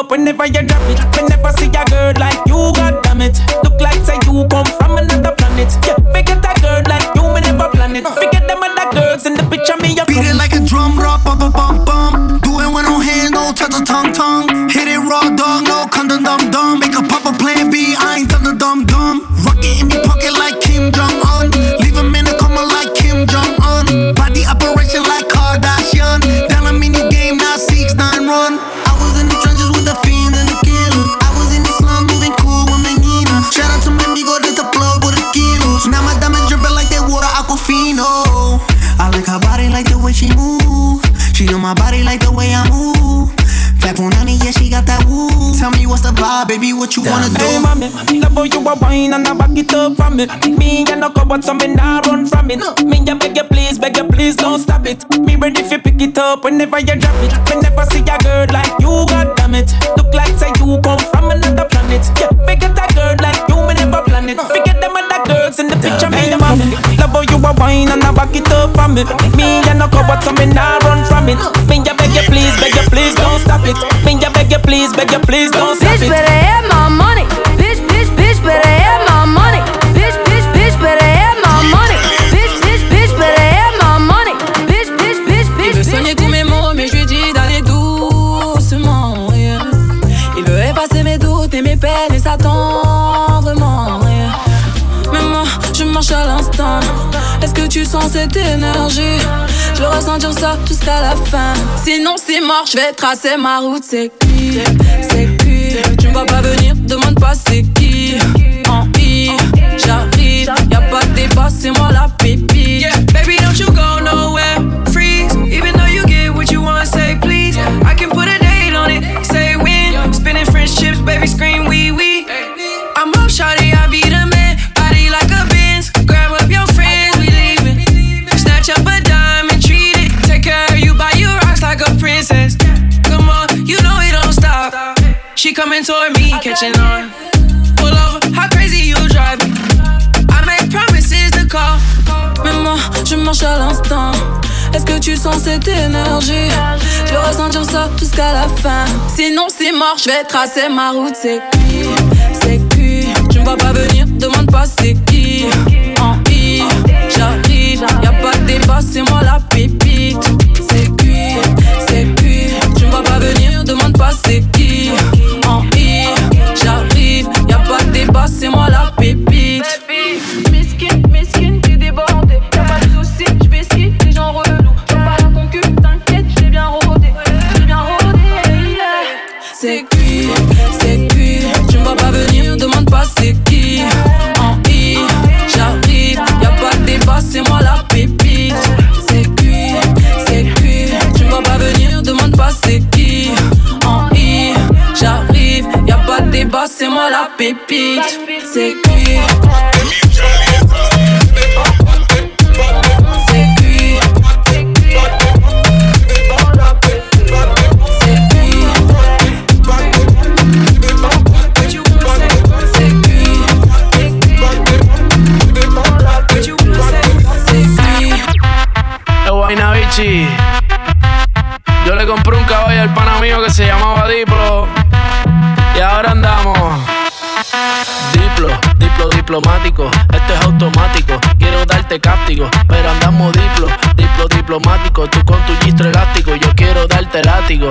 up 0.02 0.10
whenever 0.10 0.46
you 0.46 0.61
me 46.48 46.48
what's 46.48 46.48
the 46.48 46.48
vibe, 46.48 46.48
baby, 46.48 46.72
what 46.72 46.96
you 46.96 47.02
wanna 47.02 47.28
do? 47.28 47.44
Hey, 47.44 47.58
mommy, 47.60 47.88
love 48.20 48.32
how 48.32 48.42
you 48.42 48.60
a 48.60 48.74
wine 48.78 49.12
and 49.12 49.26
I 49.26 49.34
back 49.34 49.56
it 49.56 49.72
up 49.74 49.96
for 49.96 50.10
me. 50.10 50.26
Me 50.56 50.84
and 50.90 51.00
no 51.00 51.10
cupboard, 51.10 51.44
so 51.44 51.54
me 51.54 51.68
nah 51.68 52.00
run 52.00 52.26
from 52.26 52.50
it. 52.50 52.60
Me 52.84 53.00
ya 53.04 53.14
beg 53.14 53.36
you 53.36 53.44
please, 53.44 53.78
beg 53.78 53.96
you 53.96 54.04
please, 54.04 54.36
don't 54.36 54.58
stop 54.58 54.86
it. 54.86 55.04
Me 55.20 55.36
ready 55.36 55.62
fi 55.62 55.78
pick 55.78 56.00
it 56.00 56.18
up 56.18 56.44
whenever 56.44 56.78
you 56.80 56.96
drop 56.96 57.16
it. 57.22 57.32
Me 57.50 57.60
never 57.60 57.84
see 57.86 58.00
a 58.00 58.18
girl 58.18 58.46
like 58.52 58.72
you, 58.80 59.06
god 59.08 59.36
damn 59.36 59.54
it. 59.54 59.72
Look 59.96 60.12
like 60.14 60.36
say 60.38 60.52
you 60.58 60.80
come 60.82 60.98
from 61.12 61.30
another 61.30 61.66
planet. 61.68 62.02
Yeah, 62.18 62.32
forget 62.46 62.78
a 62.78 62.86
girl 62.94 63.16
like 63.20 63.48
you, 63.48 63.56
me 63.66 63.74
never 63.74 64.02
plan 64.02 64.28
it. 64.28 64.38
Forget 64.40 64.80
them 64.80 64.96
other 64.96 65.22
girls 65.26 65.58
in 65.58 65.68
the 65.68 65.76
picture, 65.76 66.10
me 66.10 66.32
and 66.32 66.40
mommy. 66.40 66.64
Love 66.98 67.12
how 67.12 67.22
you 67.22 67.38
a 67.38 67.52
wine 67.58 67.90
and 67.90 68.02
I 68.02 68.12
back 68.12 68.34
it 68.34 68.48
up 68.50 68.74
for 68.74 68.88
me. 68.88 69.04
Me 69.36 69.62
and 69.68 69.78
no 69.78 69.88
cupboard, 69.88 70.22
so 70.22 70.32
me 70.32 70.46
nah 70.46 70.78
run 70.82 71.04
from 71.04 71.28
it. 71.28 71.38
Me 71.68 71.82
ya 71.84 71.94
beg 71.94 72.10
you 72.14 72.24
please, 72.26 72.54
beg 72.58 72.74
you 72.74 72.82
please, 72.90 73.11
don't 73.11 73.11
stop 73.52 73.66
it. 73.68 73.76
Me 74.04 74.18
ya 74.20 74.30
beg 74.30 74.50
you 74.50 74.58
please, 74.58 74.92
beg 74.96 75.10
you 75.12 75.18
please, 75.20 75.50
don't 75.50 75.76
stop 75.76 75.92
Bitch 75.92 76.02
it. 76.06 76.10
better 76.10 76.36
have 76.48 76.64
my 76.68 76.88
money. 76.88 77.24
Bitch, 77.60 77.80
bitch, 77.88 78.10
bitch 78.16 78.40
better 78.44 78.68
have 78.68 79.02
my 79.08 79.24
money. 79.26 79.60
Bitch, 79.96 80.16
bitch, 80.26 80.46
bitch 80.56 80.76
better 80.80 81.10
have 81.20 81.36
my 81.46 81.58
money. 81.76 81.98
Bitch, 82.32 82.54
bitch, 82.64 82.82
bitch 82.92 83.12
better 83.18 83.46
have 83.56 83.74
my 83.82 83.98
money. 84.12 84.34
Bitch, 84.70 84.90
bitch, 84.98 85.20
bitch, 85.28 85.48
Il 85.58 85.82
veut 85.82 86.14
tous 86.14 86.28
mes 86.28 86.44
mots, 86.44 86.72
mais 86.74 86.86
je 86.88 86.96
lui 86.96 87.06
dis 87.06 87.32
d'aller 87.34 87.62
doucement. 87.62 89.28
yeah. 89.34 89.58
Il 90.38 90.44
veut 90.44 90.60
effacer 90.60 91.02
mes 91.02 91.18
doutes 91.18 91.54
et 91.54 91.62
mes 91.62 91.76
peines 91.76 92.14
et 92.14 92.18
s'attend 92.18 93.40
vraiment. 93.42 94.00
yeah. 94.02 94.32
Mais 95.12 95.22
moi, 95.30 95.44
je 95.74 95.84
marche 95.84 96.10
à 96.12 96.24
l'instant. 96.26 96.80
Est-ce 97.42 97.54
que 97.54 97.66
tu 97.66 97.84
sens 97.84 98.12
cette 98.12 98.36
énergie? 98.36 99.18
Je 99.82 99.86
ressentir 99.88 100.32
ça 100.32 100.56
jusqu'à 100.64 101.00
la 101.00 101.16
fin. 101.16 101.54
Sinon, 101.82 102.14
c'est 102.16 102.40
mort, 102.40 102.64
je 102.70 102.76
vais 102.76 102.92
tracer 102.92 103.36
ma 103.36 103.58
route. 103.58 103.82
C'est 103.82 104.12
cuit, 104.20 104.60
c'est 105.10 105.36
cuit. 105.38 105.76
Tu 105.98 106.06
me 106.06 106.12
vois 106.12 106.24
pas 106.24 106.40
venir, 106.40 106.76
demande 106.76 107.18
pas 107.18 107.32
c'est 107.34 107.62
qui. 107.74 108.14
En 108.68 108.86
I, 108.96 109.32
j'arrive, 109.84 110.52
y'a 110.70 110.80
pas 110.82 111.04
de 111.04 111.14
débat, 111.14 111.48
c'est 111.50 111.72
moi 111.72 111.90
la 111.90 112.06
pépite. 112.16 112.82
Yeah, 112.82 112.96
baby, 113.12 113.38
don't 113.42 113.58
you 113.58 113.66
go 113.72 113.98
nowhere. 114.04 114.60
Freeze, 114.92 115.34
even 115.50 115.72
though 115.72 115.92
you 115.92 116.06
get 116.06 116.32
what 116.32 116.52
you 116.52 116.62
want, 116.62 116.86
say 116.86 117.16
please. 117.20 117.58
I 117.84 117.94
can 117.96 118.10
put 118.10 118.28
a 118.28 118.38
date 118.38 118.76
on 118.76 118.88
it, 118.88 119.02
say 119.26 119.56
when. 119.56 120.12
Spinning 120.12 120.46
French 120.46 120.76
chips, 120.78 121.00
baby, 121.00 121.26
scream 121.26 121.66
Coming 135.54 135.84
toward 135.84 136.18
me, 136.18 136.30
catching 136.40 136.76
on. 136.80 137.10
Pull 137.76 137.94
how 137.94 138.48
crazy 138.48 138.86
you 138.88 138.96
drive. 139.08 139.38
I 140.28 140.44
make 140.46 140.70
promises 140.72 141.30
to 141.32 141.46
call. 141.46 141.78
Mais 142.42 142.52
moi, 142.62 142.76
je 143.04 143.14
marche 143.16 143.42
à 143.42 143.58
l'instant. 143.58 144.12
Est-ce 144.74 144.84
que 144.84 144.98
tu 144.98 145.14
sens 145.14 145.42
cette 145.44 145.68
énergie? 145.68 146.48
Je 147.06 147.12
veux 147.12 147.18
ressentir 147.20 147.64
ça 147.64 147.90
jusqu'à 147.98 148.32
la 148.32 148.48
fin. 148.48 148.86
Sinon, 149.14 149.46
c'est 149.48 149.72
mort, 149.72 149.96
je 149.98 150.10
vais 150.10 150.24
tracer 150.24 150.68
ma 150.68 150.90
route. 150.90 151.14
C'est 151.20 151.40
cuit, 151.52 151.86
c'est 152.40 152.58
cuit. 152.70 153.06
Tu 153.30 153.38
me 153.38 153.44
vois 153.44 153.56
pas 153.56 153.72
venir, 153.72 154.06
demande 154.08 154.50
pas 154.50 154.64
c'est 154.64 154.94
qui. 155.06 155.44
En 156.00 156.16
I, 156.30 156.62
j'arrive, 157.14 157.84
y'a 158.02 158.12
pas 158.12 158.36
de 158.38 158.46
débat, 158.46 158.80
c'est 158.80 159.02
moi 159.02 159.20
la 159.22 159.38
pépite. 159.50 160.24
C'est 160.68 160.96
cuit, 160.96 161.36
c'est 161.86 162.06
cuit. 162.16 162.50
Tu 162.76 162.86
me 162.86 162.90
vois 162.90 163.04
pas 163.04 163.18
venir, 163.18 163.62
demande 163.64 163.96
pas 163.96 164.10
c'est 164.24 164.42
qui. 164.52 164.61
pepito. 197.42 198.46
Cê 198.52 198.91
Cáptico, 232.00 232.48
pero 232.68 232.90
andamos 232.90 233.32
diplo, 233.32 233.66
diplo 233.96 234.26
diplomático. 234.28 235.06
Tú 235.08 235.22
con 235.24 235.38
tu 235.44 235.54
gistro 235.64 235.90
elástico, 235.90 236.34
yo 236.36 236.54
quiero 236.54 236.86
darte 236.86 237.22
látigo. 237.22 237.70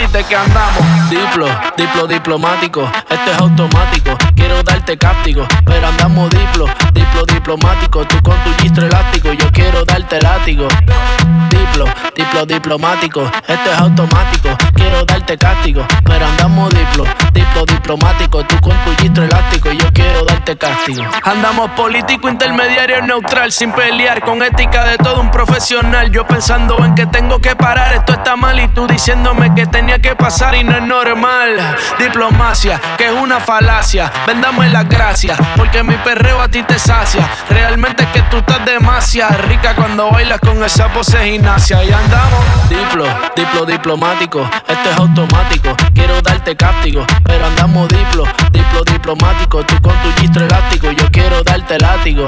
que 0.09 0.35
andamos. 0.35 1.09
Diplo, 1.09 1.47
diplo 1.77 2.07
diplomático, 2.07 2.91
este 3.07 3.31
es 3.31 3.37
automático. 3.37 4.17
Quiero 4.35 4.63
darte 4.63 4.97
cáptico, 4.97 5.47
pero 5.63 5.87
andamos 5.87 6.29
diplo, 6.31 6.65
diplo 6.91 7.23
diplomático. 7.25 8.05
Tú 8.05 8.21
con 8.23 8.35
tu 8.43 8.51
gistro 8.61 8.87
elástico, 8.87 9.31
yo 9.31 9.51
quiero 9.51 9.85
darte 9.85 10.19
látigo. 10.21 10.67
Diplo, 11.61 11.85
diplo 12.15 12.45
diplomático, 12.47 13.31
este 13.47 13.71
es 13.71 13.77
automático. 13.77 14.49
Quiero 14.73 15.05
darte 15.05 15.37
cáptico, 15.37 15.85
pero 16.03 16.25
andamos 16.25 16.73
diplo, 16.73 17.03
diplo 17.33 17.65
diplomático. 17.67 18.43
Tú 18.45 18.59
con 18.61 18.75
tu 18.83 18.95
gistro 18.99 19.25
elástico, 19.25 19.71
yo 19.71 19.93
quiero 19.93 20.25
darte 20.25 20.57
castigo. 20.57 21.03
Andamos 21.23 21.69
político, 21.71 22.29
intermediario, 22.29 23.03
neutral, 23.03 23.51
sin 23.51 23.71
pelear, 23.73 24.21
con 24.23 24.41
ética 24.41 24.85
de 24.85 24.97
todo 24.97 25.21
un 25.21 25.29
profesional. 25.29 26.09
Yo 26.09 26.25
pensando 26.25 26.83
en 26.83 26.95
que 26.95 27.05
tengo 27.05 27.39
que 27.39 27.55
parar, 27.55 27.93
esto 27.93 28.13
está 28.13 28.35
mal 28.35 28.59
y 28.59 28.67
tú 28.69 28.87
diciéndome 28.87 29.53
que 29.53 29.67
tenía 29.67 29.99
que 29.99 30.15
pasar 30.15 30.55
y 30.55 30.63
no 30.63 30.75
es 30.75 30.81
normal. 30.83 31.77
Diplomacia, 31.99 32.81
que 32.97 33.05
es 33.05 33.13
una 33.13 33.39
falacia. 33.39 34.11
Vendamos 34.25 34.65
las 34.71 34.89
gracias, 34.89 35.37
porque 35.55 35.83
mi 35.83 35.95
perreo 35.97 36.41
a 36.41 36.47
ti 36.47 36.63
te 36.63 36.79
sacia. 36.79 37.29
Realmente 37.51 38.01
es 38.01 38.09
que 38.09 38.21
tú 38.23 38.37
estás 38.37 38.65
demasiado 38.65 39.37
rica 39.43 39.75
cuando 39.75 40.09
bailas 40.09 40.39
con 40.39 40.63
esa 40.63 40.87
pose 40.87 41.23
gimnasia. 41.23 41.50
Y 41.51 41.73
andamos 41.91 42.69
diplo, 42.69 43.05
diplo 43.35 43.65
diplomático, 43.65 44.49
esto 44.67 44.89
es 44.89 44.97
automático. 44.97 45.75
Quiero 45.93 46.21
darte 46.21 46.55
cáptico, 46.55 47.05
pero 47.25 47.45
andamos 47.45 47.89
diplo, 47.89 48.23
diplo 48.51 48.83
diplomático. 48.85 49.61
Tú 49.65 49.81
con 49.81 49.93
tu 50.01 50.11
gistro 50.21 50.45
elástico, 50.45 50.91
yo 50.91 51.11
quiero 51.11 51.43
darte 51.43 51.77
látigo. 51.77 52.25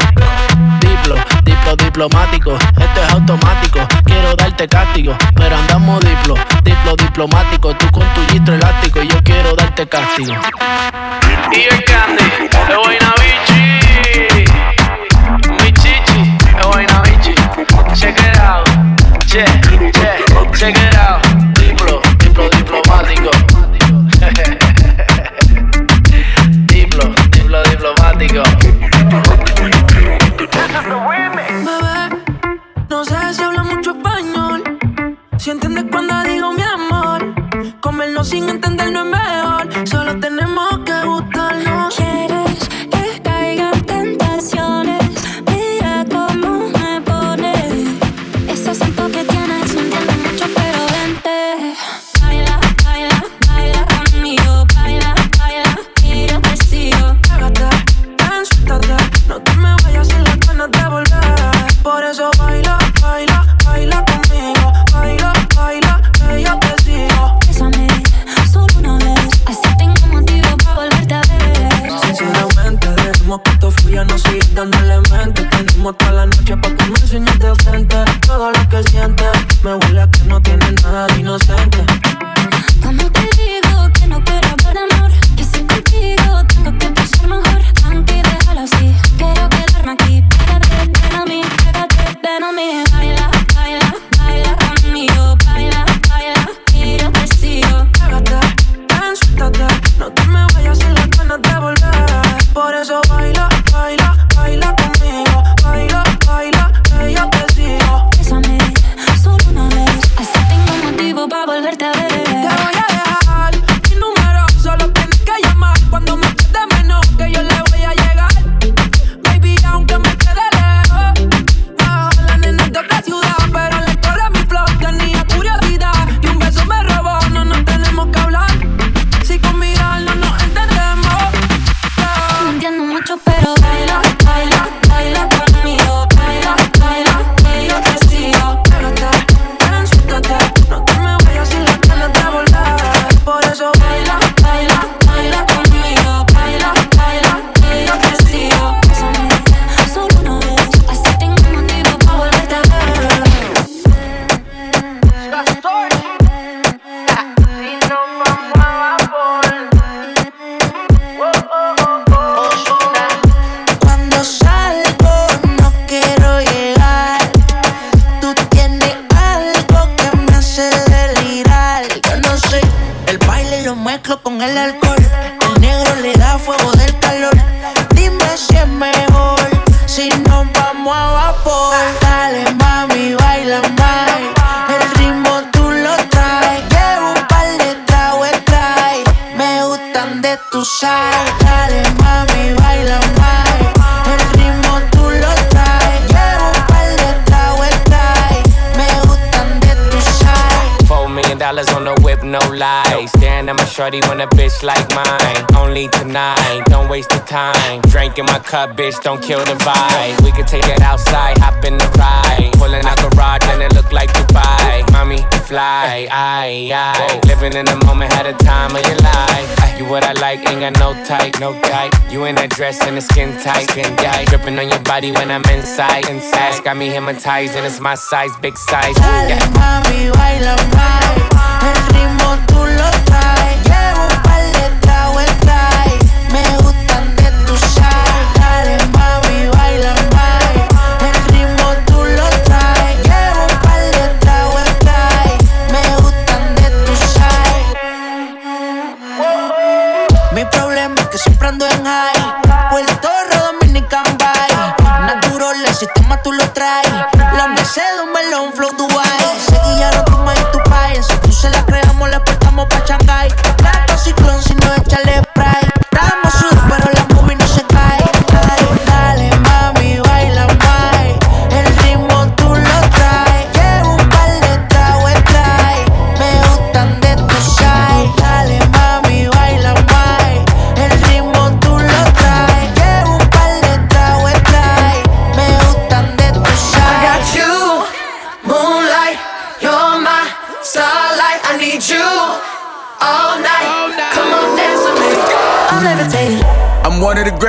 Diplo, 0.82 1.16
diplo 1.44 1.76
diplomático, 1.78 2.54
esto 2.56 3.04
es 3.04 3.14
automático. 3.14 3.80
Quiero 4.06 4.36
darte 4.36 4.68
castigo, 4.68 5.16
pero 5.36 5.56
andamos 5.56 6.02
diplo, 6.02 6.36
diplo 6.64 6.96
diplomático. 6.98 7.74
Tú 7.76 7.90
con 7.92 8.06
tu 8.14 8.26
gistro 8.30 8.56
elástico, 8.56 9.04
yo 9.04 9.24
quiero 9.24 9.56
darte 9.56 9.88
castigo. 9.88 10.34
Y 11.52 11.62
el 11.62 11.84
candy, 11.86 12.24
de 12.68 12.76
Guaynabichi. 12.76 13.64
Mi 15.64 15.72
chichi, 15.74 16.38
de 16.56 16.62
Guaynabichi. 16.62 17.34
Check 17.96 18.18
it 18.20 18.38
out, 18.38 18.63
check, 19.34 19.50
check, 19.94 20.20
check 20.54 20.76
it 20.78 20.96
out. 20.96 21.22
Diplo, 21.58 22.00
diplo 22.20 22.50
diplomático. 22.50 23.32
diplo, 26.68 27.16
diplo 27.32 27.64
diplomático. 27.64 28.44
Bebé, 31.66 32.10
no 32.90 33.04
sé 33.04 33.34
si 33.34 33.42
habla 33.42 33.64
mucho 33.64 33.98
español. 33.98 34.62
Si 35.38 35.50
entiendes 35.50 35.86
cuando 35.90 36.22
digo 36.24 36.52
mi 36.52 36.62
amor. 36.62 37.34
Comernos 37.82 38.30
sin 38.30 38.48
entender 38.50 38.92
no 38.92 39.00
es 39.00 39.08
mejor. 39.08 39.68
Solo 39.88 40.20
tenemos 40.20 40.78
que 40.86 41.04
gustarnos. 41.06 41.96
¿Quieres 41.96 42.23
dándole 74.54 75.02
mente. 75.12 75.44
Tenemos 75.44 75.98
toda 75.98 76.12
la 76.12 76.26
noche 76.26 76.58
para 76.58 76.76
que 76.76 76.86
me 76.86 77.00
enseñes 77.00 77.40
de 77.40 77.56
frente. 77.56 77.98
Todo 78.26 78.52
lo 78.52 78.70
que 78.70 78.84
sientes, 78.84 79.32
me 79.64 79.76
huele 79.76 80.02
a 80.02 80.08
que 80.10 80.24
no 80.26 80.42
tiene 80.42 80.72
nada 80.84 81.08
de 81.08 81.20
inocente. 81.20 81.86
Como 82.82 83.12
te 83.12 83.33
bitch, 208.94 209.04
don't 209.04 209.22
kill 209.22 209.40
the 209.40 209.56
vibe. 209.64 210.24
We 210.24 210.32
could 210.32 210.48
take 210.48 210.66
it 210.68 210.82
outside, 210.82 211.38
hop 211.38 211.64
in 211.66 211.78
the 211.78 211.88
ride. 211.98 212.52
Pulling 212.54 212.86
out 212.86 212.98
garage 212.98 213.44
and 213.50 213.62
it 213.62 213.74
look 213.74 213.92
like 213.92 214.10
Dubai. 214.14 214.90
Mommy, 214.92 215.18
fly, 215.46 216.08
aye, 216.12 216.70
aye. 216.74 217.20
Living 217.28 217.54
in 217.54 217.66
the 217.66 217.76
moment, 217.86 218.14
had 218.14 218.26
a 218.26 218.34
time 218.34 218.76
of 218.76 218.86
your 218.86 218.98
life. 218.98 219.50
Ah, 219.60 219.78
you 219.78 219.86
what 219.86 220.04
I 220.04 220.14
like, 220.14 220.40
ain't 220.50 220.62
got 220.62 220.78
no 220.80 220.94
type, 221.06 221.40
no 221.40 221.60
type. 221.62 221.94
You 222.12 222.26
in 222.26 222.36
that 222.36 222.52
dress 222.52 222.82
and 222.86 222.98
the 222.98 223.02
skin 223.02 223.38
tight, 223.40 223.70
skin 223.70 223.96
tight. 223.98 224.28
Dripping 224.28 224.58
on 224.60 224.70
your 224.70 224.82
body 224.84 225.12
when 225.12 225.32
I'm 225.32 225.44
inside, 225.52 226.10
inside. 226.10 226.64
Got 226.64 226.78
me 226.78 226.90
hypnotized 226.90 227.56
and 227.56 227.66
it's 227.66 227.80
my 227.80 227.96
size, 227.96 228.32
big 228.42 228.58
size. 228.58 228.98
Yeah. 229.00 229.28
Dale 229.28 229.50
mami, 229.58 230.12
baila 230.12 230.56
más. 230.76 231.34
El 231.64 231.80
ritmo 231.94 232.38
tú 232.48 232.60
lo 232.60 232.90
traes. 233.06 233.73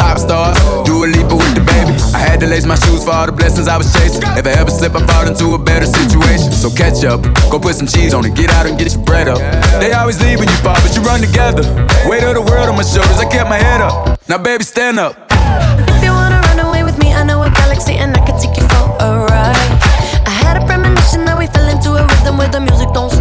pop 0.00 0.16
stars. 0.18 0.56
Do 0.88 1.04
a 1.04 1.06
leap 1.06 1.28
with 1.28 1.52
the 1.52 1.60
baby. 1.60 1.92
I 2.16 2.18
had 2.24 2.40
to 2.40 2.46
lace 2.48 2.64
my 2.64 2.74
shoes 2.74 3.04
for 3.04 3.12
all 3.12 3.26
the 3.26 3.36
blessings 3.36 3.68
I 3.68 3.76
was 3.76 3.92
chasing. 3.92 4.24
If 4.40 4.46
I 4.48 4.56
ever 4.56 4.72
slip, 4.72 4.96
I 4.96 5.04
fall 5.04 5.28
into 5.28 5.52
a 5.52 5.60
better 5.60 5.86
situation. 5.86 6.50
So 6.50 6.72
catch 6.72 7.04
up, 7.04 7.20
go 7.52 7.60
put 7.60 7.76
some 7.76 7.86
cheese 7.86 8.14
on 8.16 8.24
it, 8.24 8.34
get 8.34 8.48
out 8.56 8.64
and 8.66 8.78
get 8.80 8.92
your 8.96 9.04
bread 9.04 9.28
up. 9.28 9.38
They 9.78 9.92
always 9.92 10.18
leave 10.24 10.40
when 10.40 10.48
you 10.48 10.60
fall, 10.64 10.80
but 10.80 10.96
you 10.96 11.02
run 11.02 11.20
together. 11.20 11.62
Weight 12.08 12.24
of 12.24 12.34
the 12.34 12.44
world 12.48 12.68
on 12.72 12.76
my 12.80 12.82
shoulders, 12.82 13.20
I 13.20 13.28
kept 13.28 13.48
my 13.48 13.60
head 13.60 13.80
up. 13.80 14.18
Now, 14.28 14.38
baby, 14.38 14.64
stand 14.64 14.98
up. 14.98 15.14
If 15.92 16.02
you 16.02 16.12
wanna 16.16 16.40
run 16.48 16.58
away 16.64 16.82
with 16.82 16.98
me, 16.98 17.12
I 17.12 17.22
know 17.22 17.42
a 17.42 17.50
galaxy 17.50 17.94
and 18.00 18.16
I 18.16 18.20
can 18.24 18.36
take 18.40 18.56
you 18.56 18.66
for 18.72 18.84
a 19.04 19.08
ride. 19.28 19.68
I 20.24 20.32
had 20.42 20.56
a 20.56 20.64
premonition 20.66 21.24
that 21.26 21.36
we 21.38 21.46
fell 21.54 21.68
into 21.68 21.90
a 22.00 22.02
rhythm 22.08 22.38
where 22.38 22.48
the 22.48 22.60
music 22.60 22.88
don't 22.96 23.10
stop. 23.10 23.19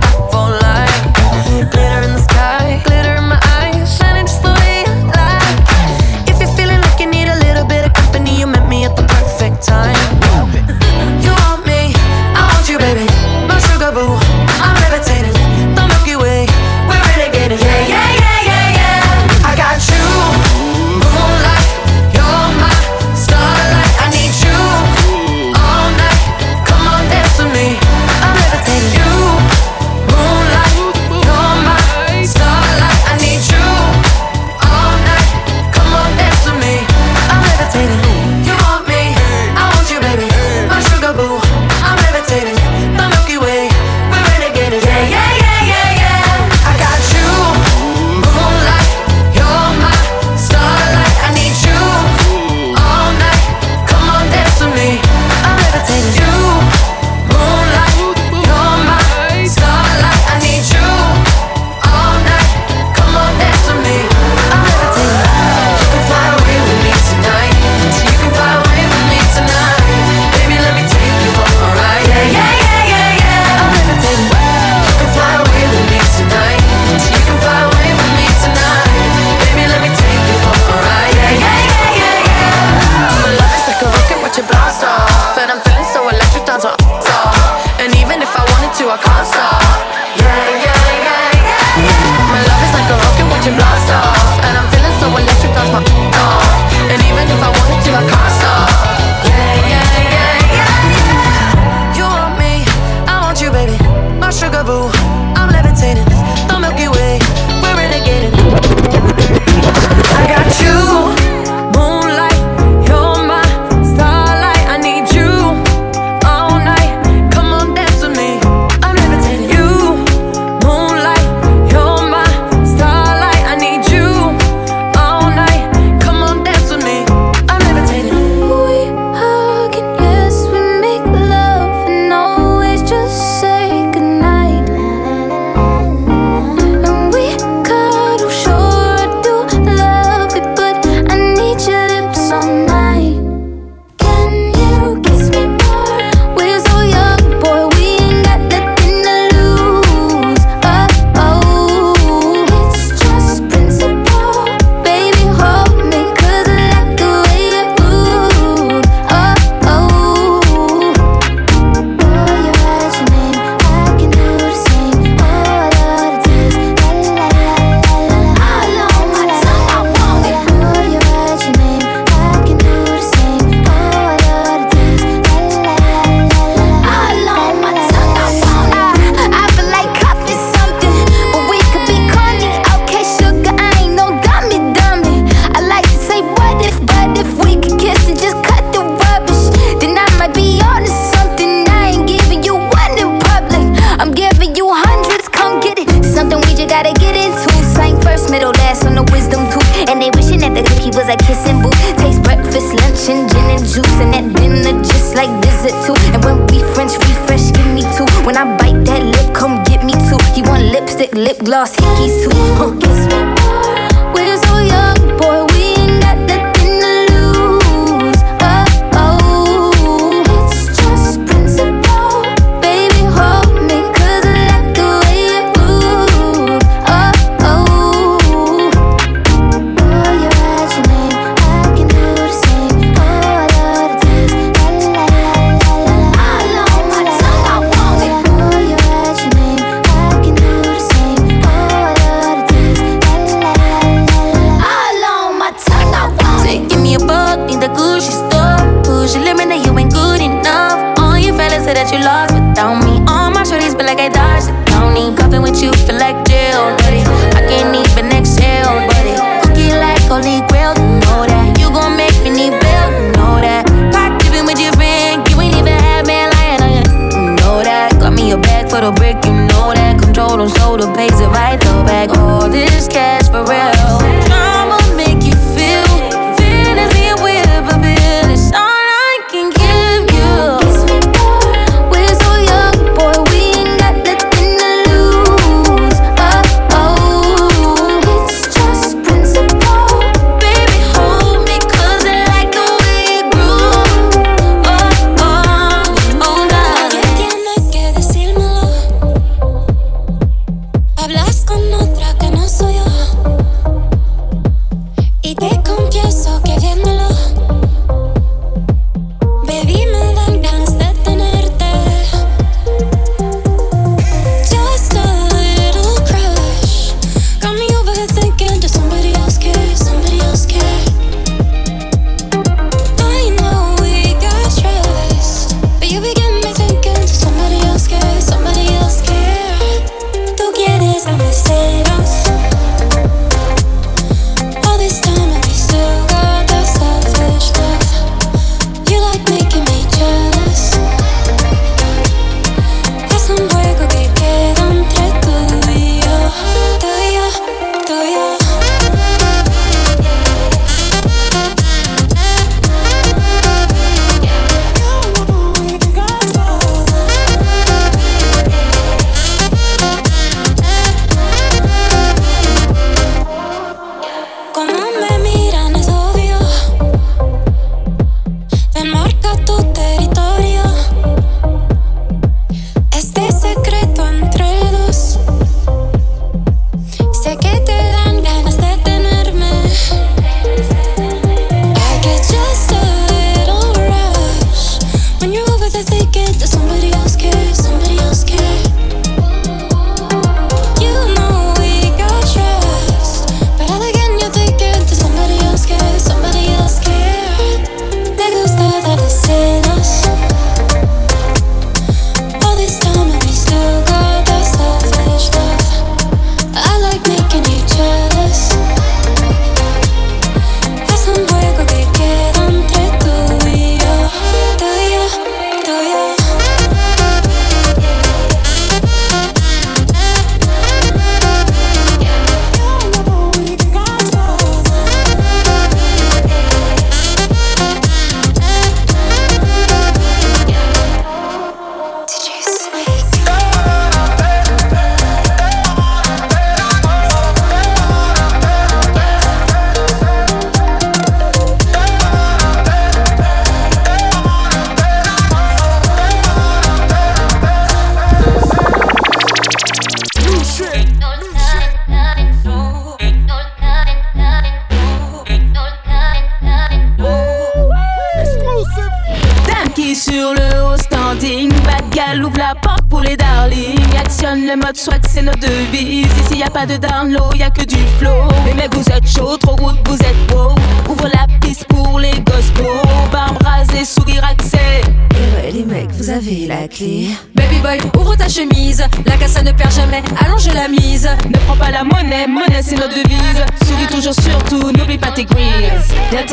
La 479.08 479.18
cassa 479.18 479.42
ne 479.42 479.52
perd 479.52 479.74
jamais, 479.74 480.04
allonge 480.24 480.46
la 480.54 480.68
mise. 480.68 481.10
Ne 481.26 481.38
prends 481.48 481.56
pas 481.56 481.72
la 481.72 481.84
monnaie, 481.84 482.28
monnaie 482.28 482.62
c'est 482.62 482.76
notre 482.76 482.94
devise. 482.94 483.44
Souris 483.66 483.88
toujours 483.88 484.14
surtout, 484.14 484.72
n'oublie 484.72 485.00
pas 485.00 485.10
tes 485.12 485.26
grilles. 485.26 485.72
grises. 486.12 486.30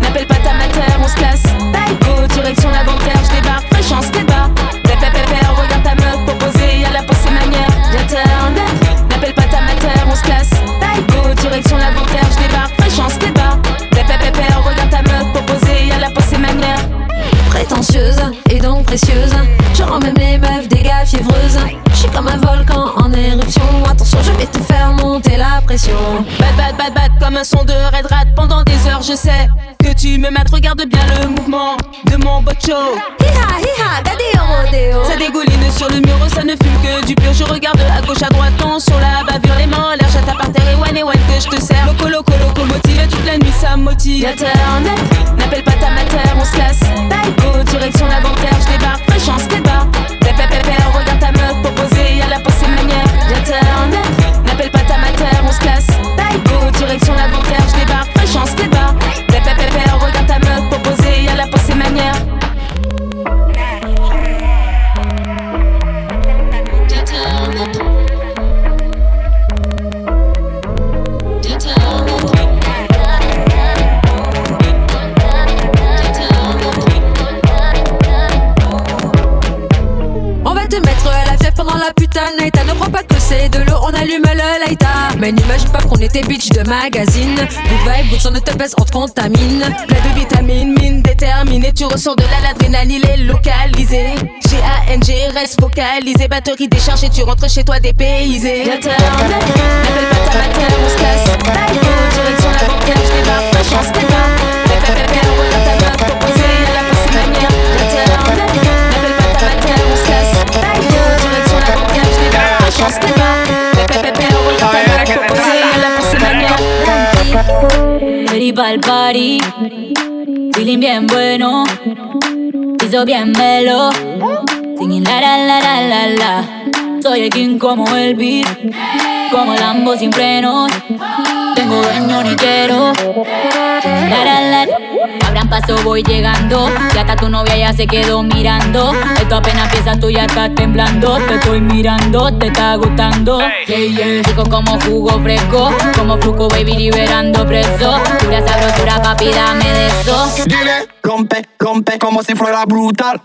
n'appelle 0.00 0.26
pas 0.28 0.36
ta 0.36 0.54
mater, 0.54 0.92
on 1.02 1.08
se 1.08 1.16
casse. 1.16 1.42
Go, 2.02 2.26
direction 2.32 2.70
la 2.70 2.84
bancaire, 2.84 3.20
je 3.24 3.34
débarque, 3.34 3.66
fraîche 3.72 3.90
en 3.90 4.00
débat. 4.16 4.48
Pépépépère, 4.84 5.52
regarde 5.56 5.82
ta 5.82 5.94
meuf 5.96 6.24
proposer, 6.24 6.78
y'a 6.82 6.90
la 6.90 7.02
pensée 7.02 7.30
manière. 7.30 7.68
n'appelle 9.10 9.34
pas 9.34 9.42
ta 9.42 9.60
mater, 9.60 10.00
on 10.08 10.14
se 10.14 10.22
casse. 10.22 10.50
Go, 11.08 11.34
direction 11.34 11.78
la 11.78 11.90
bancaire, 11.90 12.28
je 12.30 12.46
débarque, 12.46 12.80
fraîche 12.80 13.00
en 13.00 13.18
débat. 13.18 13.58
Pépépépère, 13.90 14.62
regarde 14.64 14.90
ta 14.90 15.02
meuf 15.02 15.32
proposer, 15.34 15.86
y'a 15.88 15.98
la 15.98 16.10
pensée 16.10 16.38
manière. 16.38 16.78
Prétentieuse 17.50 18.22
et 18.50 18.60
donc 18.60 18.84
précieuse, 18.84 19.34
je 19.74 19.82
rends 19.82 19.98
même 19.98 20.14
les 20.16 20.38
meufs 20.38 20.68
des 20.68 20.81
fiévreuse. 21.04 21.58
Je 21.90 21.96
suis 21.96 22.08
comme 22.08 22.28
un 22.28 22.36
volcan 22.36 22.92
en 22.96 23.12
éruption. 23.12 23.62
Attention, 23.88 24.18
je 24.22 24.32
vais 24.32 24.46
te 24.46 24.58
faire 24.58 24.92
monter 24.92 25.36
la 25.36 25.60
pression. 25.64 25.96
Bad, 26.38 26.56
bad, 26.56 26.76
bad, 26.76 26.94
bad, 26.94 27.10
comme 27.20 27.36
un 27.36 27.44
son 27.44 27.64
de 27.64 27.72
Red 27.72 28.06
Rat. 28.06 28.26
Pendant 28.36 28.62
des 28.62 28.88
heures, 28.88 29.02
je 29.02 29.14
sais 29.14 29.48
que 29.82 29.92
tu 29.94 30.18
me 30.18 30.30
mates. 30.30 30.50
Regarde 30.50 30.82
bien 30.86 31.00
le 31.20 31.28
mouvement 31.28 31.76
de 32.04 32.16
mon 32.16 32.42
bocho. 32.42 32.96
Hiha, 33.20 33.60
hiha, 33.60 34.02
gadeo, 34.04 34.94
oh, 34.94 35.04
Ça 35.08 35.16
dégouline 35.16 35.70
sur 35.76 35.88
le 35.88 36.00
mur, 36.00 36.16
ça 36.34 36.42
ne 36.42 36.52
fume 36.52 36.78
que 36.82 37.06
du 37.06 37.14
pur. 37.14 37.32
Je 37.32 37.44
regarde 37.44 37.80
à 37.80 38.00
gauche, 38.06 38.22
à 38.22 38.28
droite, 38.28 38.52
ton 38.58 38.78
sur 38.78 38.98
la 38.98 39.24
bavure, 39.24 39.56
les 39.58 39.66
mains 39.66 39.96
l'air. 39.98 40.08
J'attaque 40.12 40.38
par 40.38 40.52
terre 40.52 40.68
et 40.70 40.74
one 40.74 40.96
et 40.96 41.02
one 41.02 41.12
que 41.12 41.40
je 41.42 41.48
te 41.48 41.60
sers. 41.60 41.86
Loco, 41.86 42.08
loco, 42.08 42.32
locomotive, 42.40 43.08
toute 43.08 43.26
la 43.26 43.38
nuit, 43.38 43.52
ça 43.60 43.76
motive. 43.76 44.24
N'appelle 44.24 45.64
pas 45.64 45.72
ta 45.72 45.90
mater, 45.90 46.30
on 46.38 46.44
se 46.44 46.56
casse. 46.56 46.80
Go, 47.38 47.62
direction 47.70 48.06
la 48.06 48.20
dentaire, 48.20 48.58
je 48.60 48.72
débarque, 48.72 49.04
fraîche 49.08 49.28
en. 49.28 50.01
Pépé, 50.62 50.76
regarde 50.94 51.18
ta 51.18 51.32
meuf 51.32 51.62
proposée, 51.62 52.16
y'a 52.16 52.28
la 52.28 52.40
pensée 52.40 52.66
manière. 52.68 53.06
Internet, 53.36 54.44
n'appelle 54.46 54.70
pas 54.70 54.80
ta 54.80 54.98
matière, 54.98 55.42
on 55.46 55.52
se 55.52 55.60
casse. 55.60 55.86
Go, 56.46 56.70
direction 56.78 57.14
la 57.14 57.28
je 57.28 57.78
débarque, 57.78 58.21
pendant 81.64 81.78
la 81.78 81.92
putain 81.94 82.30
night. 82.38 82.54
Ne 82.66 82.74
crois 82.74 82.88
pas 82.88 83.02
que 83.02 83.18
c'est 83.18 83.48
de 83.48 83.58
l'eau, 83.58 83.78
on 83.82 83.94
allume 83.94 84.22
le 84.24 84.66
lighter. 84.66 85.18
Mais 85.18 85.32
n'imagine 85.32 85.68
pas 85.70 85.82
qu'on 85.82 85.96
était 85.96 86.22
bitch 86.22 86.48
de 86.50 86.68
magazine. 86.68 87.36
Good 87.36 87.82
vibe, 87.86 88.10
good 88.10 88.20
son 88.20 88.30
de 88.30 88.38
te 88.38 88.56
baisse, 88.56 88.74
on 88.78 88.84
te 88.84 88.92
contamine. 88.92 89.64
Plein 89.88 90.00
de 90.00 90.18
vitamines, 90.18 90.74
mine 90.80 91.02
déterminée. 91.02 91.72
Tu 91.72 91.84
ressens 91.84 92.14
de 92.14 92.24
la 92.24 92.48
l'adrénaline, 92.48 93.04
est 93.04 93.16
localisée. 93.18 94.14
G-A-N-G, 94.48 95.28
reste 95.34 95.60
focalisé. 95.60 96.28
Batterie 96.28 96.68
déchargée, 96.68 97.10
tu 97.10 97.22
rentres 97.22 97.48
chez 97.48 97.64
toi 97.64 97.78
dépaysé. 97.78 98.64
N'appelle 98.64 98.80
pas 98.80 100.30
ta 100.30 100.38
matière, 100.38 100.78
on 100.84 100.88
se 100.88 100.96
casse. 100.96 101.24
Go, 101.26 101.90
direction 102.14 102.50
la 102.60 102.66
bancaire, 102.68 103.02
je 103.06 103.12
débarque, 103.20 103.50
pas 103.52 103.62
chance, 103.62 103.92
débarque. 103.92 104.40
Pépé, 104.64 104.92
pépé, 105.00 105.20
regarde 105.28 105.64
ta 105.64 105.74
y'a 105.74 105.90
la 105.90 106.14
pensée 106.18 106.52
manière. 107.14 107.54
N'appelle 108.90 109.16
pas 109.16 109.38
ta 109.38 109.44
matière, 109.46 109.82
on 109.92 109.96
se 109.96 110.04
casse. 110.08 110.31
Pa'l 118.62 118.78
party, 118.78 119.40
feeling 120.54 120.78
bien 120.78 121.04
bueno, 121.08 121.64
piso 122.78 123.04
bien 123.04 123.32
melo, 123.32 123.90
singing 124.78 125.02
la 125.02 125.20
la 125.20 125.34
la 125.46 125.80
la 125.92 126.06
la. 126.20 126.32
Soy 127.02 127.22
el 127.22 127.30
king 127.30 127.58
como 127.58 127.84
el 127.96 128.14
beat, 128.14 128.46
como 129.32 129.54
Lambo 129.54 129.96
sin 129.96 130.12
frenos. 130.12 130.70
Tengo 131.56 131.82
dueño 131.82 132.22
ni 132.22 132.36
quiero. 132.36 132.92
La 134.12 134.20
la 134.28 134.40
la. 134.52 134.60
Paso, 135.52 135.76
voy 135.84 136.02
llegando. 136.02 136.70
Ya 136.94 137.02
hasta 137.02 137.14
tu 137.14 137.28
novia 137.28 137.54
ya 137.58 137.74
se 137.74 137.86
quedó 137.86 138.22
mirando. 138.22 138.94
Esto 139.20 139.36
apenas 139.36 139.66
empieza, 139.66 140.00
tú 140.00 140.08
ya 140.08 140.24
estás 140.24 140.54
temblando. 140.54 141.18
Te 141.26 141.34
estoy 141.34 141.60
mirando, 141.60 142.32
te 142.38 142.46
está 142.46 142.76
gustando. 142.76 143.38
Yeah, 143.66 143.78
yeah. 143.80 144.22
Rico 144.22 144.44
como 144.48 144.80
jugo 144.80 145.20
fresco, 145.22 145.70
como 145.94 146.16
fruco, 146.16 146.48
baby, 146.48 146.78
liberando 146.78 147.46
preso. 147.46 148.00
Pura 148.20 148.40
sabrosura, 148.48 149.02
papi, 149.02 149.28
dame 149.28 149.70
de 149.70 149.86
eso. 149.88 150.26
Dile, 150.46 150.88
rompe, 151.02 151.46
rompe 151.58 151.98
como 151.98 152.22
si 152.22 152.34
fuera 152.34 152.64
brutal. 152.64 153.20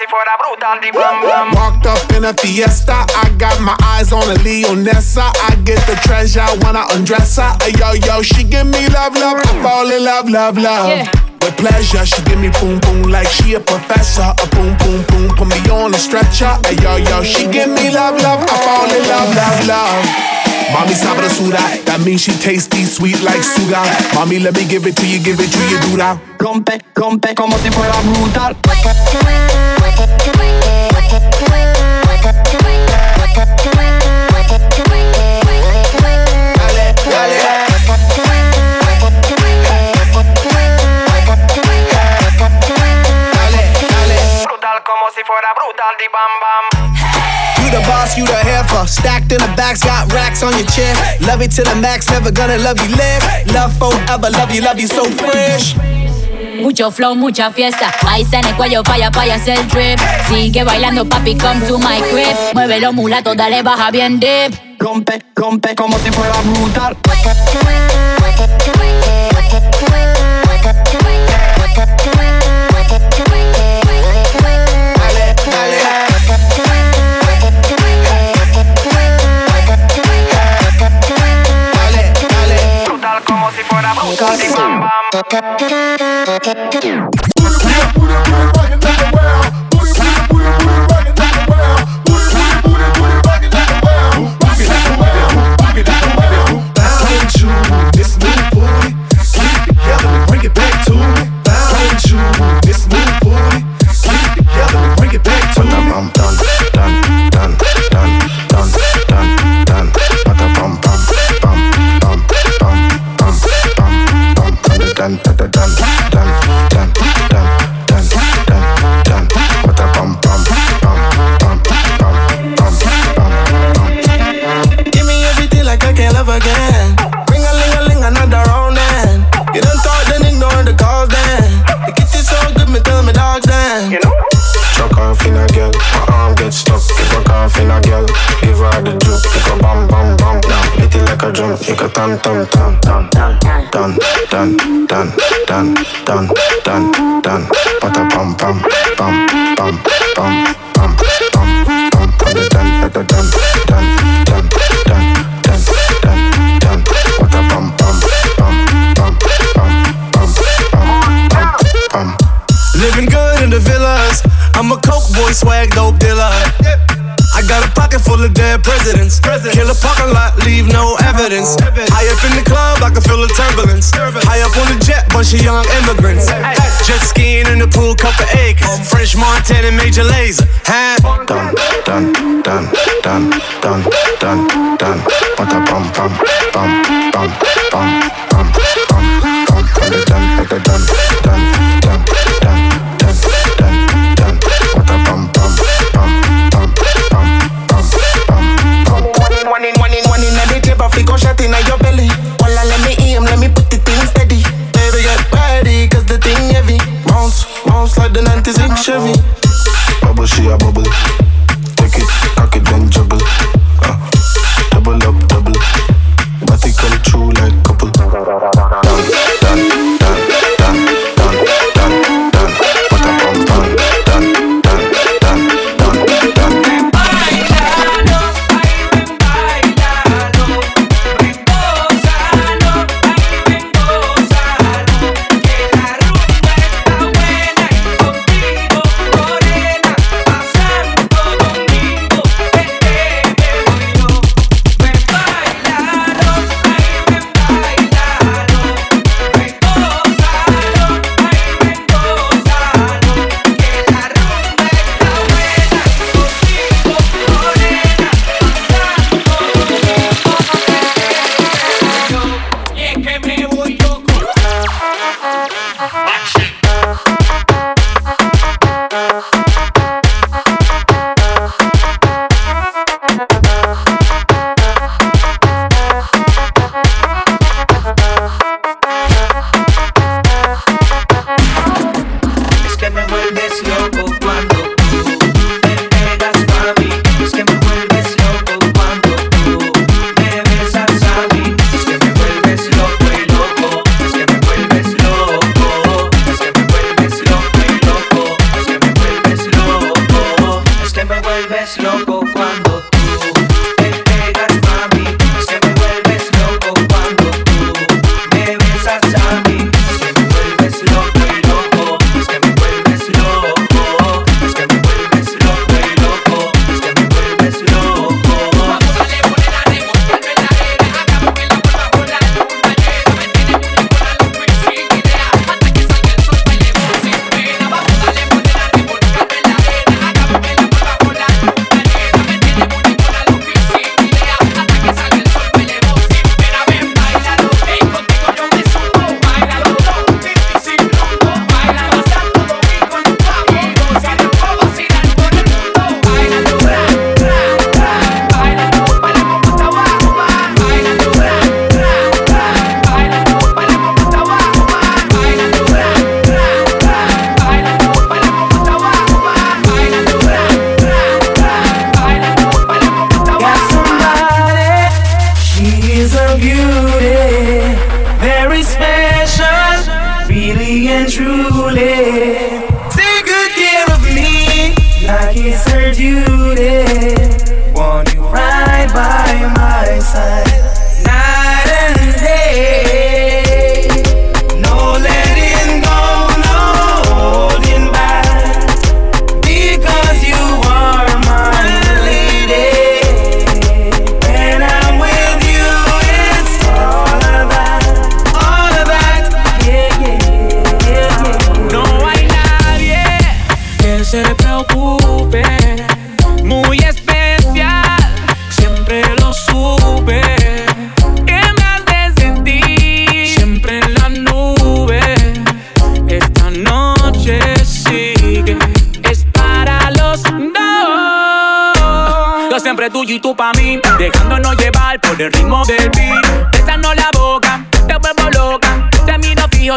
Si 0.00 0.06
fuera 0.08 0.32
brutal, 0.40 0.80
di 0.80 0.90
bam 0.90 1.20
bam. 1.20 1.52
Walked 1.52 1.84
up 1.84 2.00
in 2.16 2.24
a 2.24 2.32
fiesta, 2.32 3.04
I 3.22 3.28
got 3.36 3.60
my 3.60 3.76
eyes 3.92 4.12
on 4.12 4.24
a 4.32 4.36
Leonessa. 4.40 5.28
I 5.44 5.56
get 5.68 5.84
the 5.84 5.96
treasure 6.00 6.48
when 6.64 6.74
I 6.74 6.88
undress 6.96 7.36
her. 7.36 7.52
Ay, 7.60 7.76
yo, 7.76 7.92
yo, 8.08 8.22
she 8.22 8.42
give 8.44 8.66
me 8.66 8.88
love, 8.88 9.14
love, 9.14 9.36
I 9.36 9.52
fall 9.60 9.90
in 9.92 10.02
love, 10.02 10.30
love, 10.30 10.56
love. 10.56 10.88
Yeah. 10.88 11.12
With 11.44 11.56
pleasure, 11.56 12.04
she 12.06 12.22
give 12.24 12.40
me 12.40 12.48
boom, 12.60 12.80
boom, 12.80 13.12
like 13.12 13.28
she 13.28 13.52
a 13.54 13.60
professor. 13.60 14.32
A 14.32 14.46
boom, 14.56 14.72
boom, 14.80 15.04
boom, 15.08 15.36
put 15.36 15.48
me 15.48 15.60
on 15.68 15.92
a 15.92 15.98
stretcher. 15.98 16.56
Ay, 16.64 16.80
yo, 16.80 16.96
yo, 16.96 17.22
she 17.22 17.44
give 17.44 17.68
me 17.68 17.92
love, 17.92 18.16
love, 18.24 18.40
I 18.48 18.56
fall 18.64 18.88
in 18.88 19.04
love, 19.04 19.30
love, 19.36 19.60
love. 19.68 20.04
Mommy 20.72 20.94
sabrosura, 20.94 21.60
that 21.84 22.00
means 22.06 22.22
she 22.22 22.32
tasty, 22.40 22.84
sweet 22.84 23.20
like 23.20 23.42
sugar. 23.42 23.84
Mommy, 24.14 24.38
let 24.38 24.54
me 24.56 24.64
give 24.64 24.86
it 24.86 24.96
to 24.96 25.06
you, 25.06 25.20
give 25.20 25.40
it 25.40 25.50
to 25.52 25.60
you, 25.68 25.76
do 25.92 25.96
that. 25.98 26.16
Rompe, 26.38 26.80
rompe 26.94 27.34
como 27.34 27.58
si 27.58 27.68
fuera 27.68 28.00
brutal. 28.00 28.56
Si 45.20 45.26
fuera 45.26 45.52
brutal, 45.52 45.92
di 46.00 46.08
bam 46.14 46.32
bam. 46.40 46.64
You 47.62 47.70
the 47.70 47.80
boss, 47.86 48.16
you 48.16 48.24
the 48.24 48.36
heifer. 48.36 48.86
Stacked 48.86 49.32
in 49.32 49.38
the 49.38 49.52
backs, 49.54 49.82
got 49.84 50.10
racks 50.12 50.42
on 50.42 50.52
your 50.56 50.66
chin. 50.66 50.96
Love 51.26 51.42
it 51.42 51.50
to 51.56 51.62
the 51.62 51.74
max, 51.76 52.08
never 52.08 52.30
gonna 52.30 52.56
love 52.56 52.80
you 52.80 52.96
live. 52.96 53.22
Love 53.52 53.76
forever, 53.76 54.30
love 54.30 54.50
you, 54.50 54.62
love 54.62 54.80
you 54.80 54.88
so 54.88 55.04
fresh. 55.04 55.76
Mucho 56.62 56.90
flow, 56.90 57.14
mucha 57.14 57.50
fiesta. 57.50 57.92
Ahí 58.06 58.26
en 58.32 58.46
el 58.46 58.56
cuello, 58.56 58.82
falla, 58.82 59.10
falla, 59.10 59.34
hacer 59.34 59.66
drip. 59.68 60.00
Sigue 60.28 60.64
bailando, 60.64 61.04
papi, 61.04 61.36
come 61.36 61.60
to 61.66 61.78
my 61.78 62.00
crib. 62.10 62.36
Muévelo, 62.54 62.92
mulato, 62.92 63.34
dale, 63.34 63.62
baja 63.62 63.90
bien 63.90 64.20
dip. 64.20 64.54
Rompe, 64.78 65.22
rompe 65.36 65.74
como 65.74 65.98
si 65.98 66.10
fuera 66.10 66.40
brutal. 66.42 66.96
Yeah. 85.32 87.06
tan 142.00 142.18
tan 142.22 142.46
tan 142.50 142.78
tan 142.80 143.10
tan 143.70 143.96
tan 144.30 144.56
tan 144.88 145.06
tan 145.46 145.74
tan 146.06 146.28
tan 146.64 146.82
tan 147.22 147.42
pata 147.80 148.02
pam 148.08 148.34
pam 148.40 148.56
pam 148.96 149.14
pam 149.56 149.74
pam 150.16 150.32
pam 150.74 150.96
pam 151.34 151.50
pam 151.64 152.08
pam 152.18 152.32
the 152.32 152.48
dan 152.54 152.68
the 152.80 153.02
dan 153.04 153.26
dan 153.68 153.84
dan 154.24 154.44
dan 154.88 155.02
dan 155.44 155.60
dan 156.00 156.18
dan 156.64 156.78
pata 157.20 157.40
pam 157.50 157.64
pam 157.76 157.96
pam 158.38 158.54
pam 158.96 159.12
pam 159.54 159.72
pam 160.12 160.28
pam 161.28 161.48
pam 161.92 162.08
living 162.80 163.08
good 163.12 163.42
in 163.42 163.50
the 163.50 163.60
villas 163.60 164.24
I'm 164.54 164.72
a 164.72 164.76
coke 164.76 165.12
boy 165.12 165.32
swag 165.32 165.68
dope 165.76 165.98
dealer 165.98 166.32
I 167.40 167.42
got 167.42 167.64
a 167.64 167.70
pocket 167.72 168.00
full 168.00 168.22
of 168.22 168.34
dead 168.34 168.62
presidents. 168.62 169.18
President. 169.20 169.54
Kill 169.54 169.70
a 169.70 169.74
parking 169.74 170.12
lot, 170.12 170.36
leave 170.44 170.66
no 170.66 170.96
evidence. 171.00 171.56
bunch 175.30 175.40
of 175.40 175.44
young 175.44 175.64
immigrants. 175.82 176.26
Just 176.86 177.10
skiing 177.10 177.46
in 177.46 177.58
the 177.58 177.68
pool, 177.68 177.94
couple 177.94 178.26
acres. 178.38 178.88
French 178.88 179.16
Montana, 179.16 179.70
major 179.70 180.02
laser. 180.02 180.46
Huh? 180.64 180.96
Done, 181.26 181.54
done, 181.84 182.12
done, 182.42 182.66
done, 183.02 183.30
done, 183.60 183.82
done, 184.18 184.76
done. 184.76 184.98
Bada 185.36 185.60
bum, 185.66 185.84
bum, 185.94 186.12
bum, 186.52 186.82
bum, 187.12 187.30
bum, 187.70 187.70
bum, 187.70 188.02
bum, 188.30 188.52
bum. 188.88 189.10
Dun, 189.70 190.04
dun, 190.06 190.46
dun, 190.46 190.62
dun. 190.64 190.90
a 210.50 210.58
bubble 210.58 210.79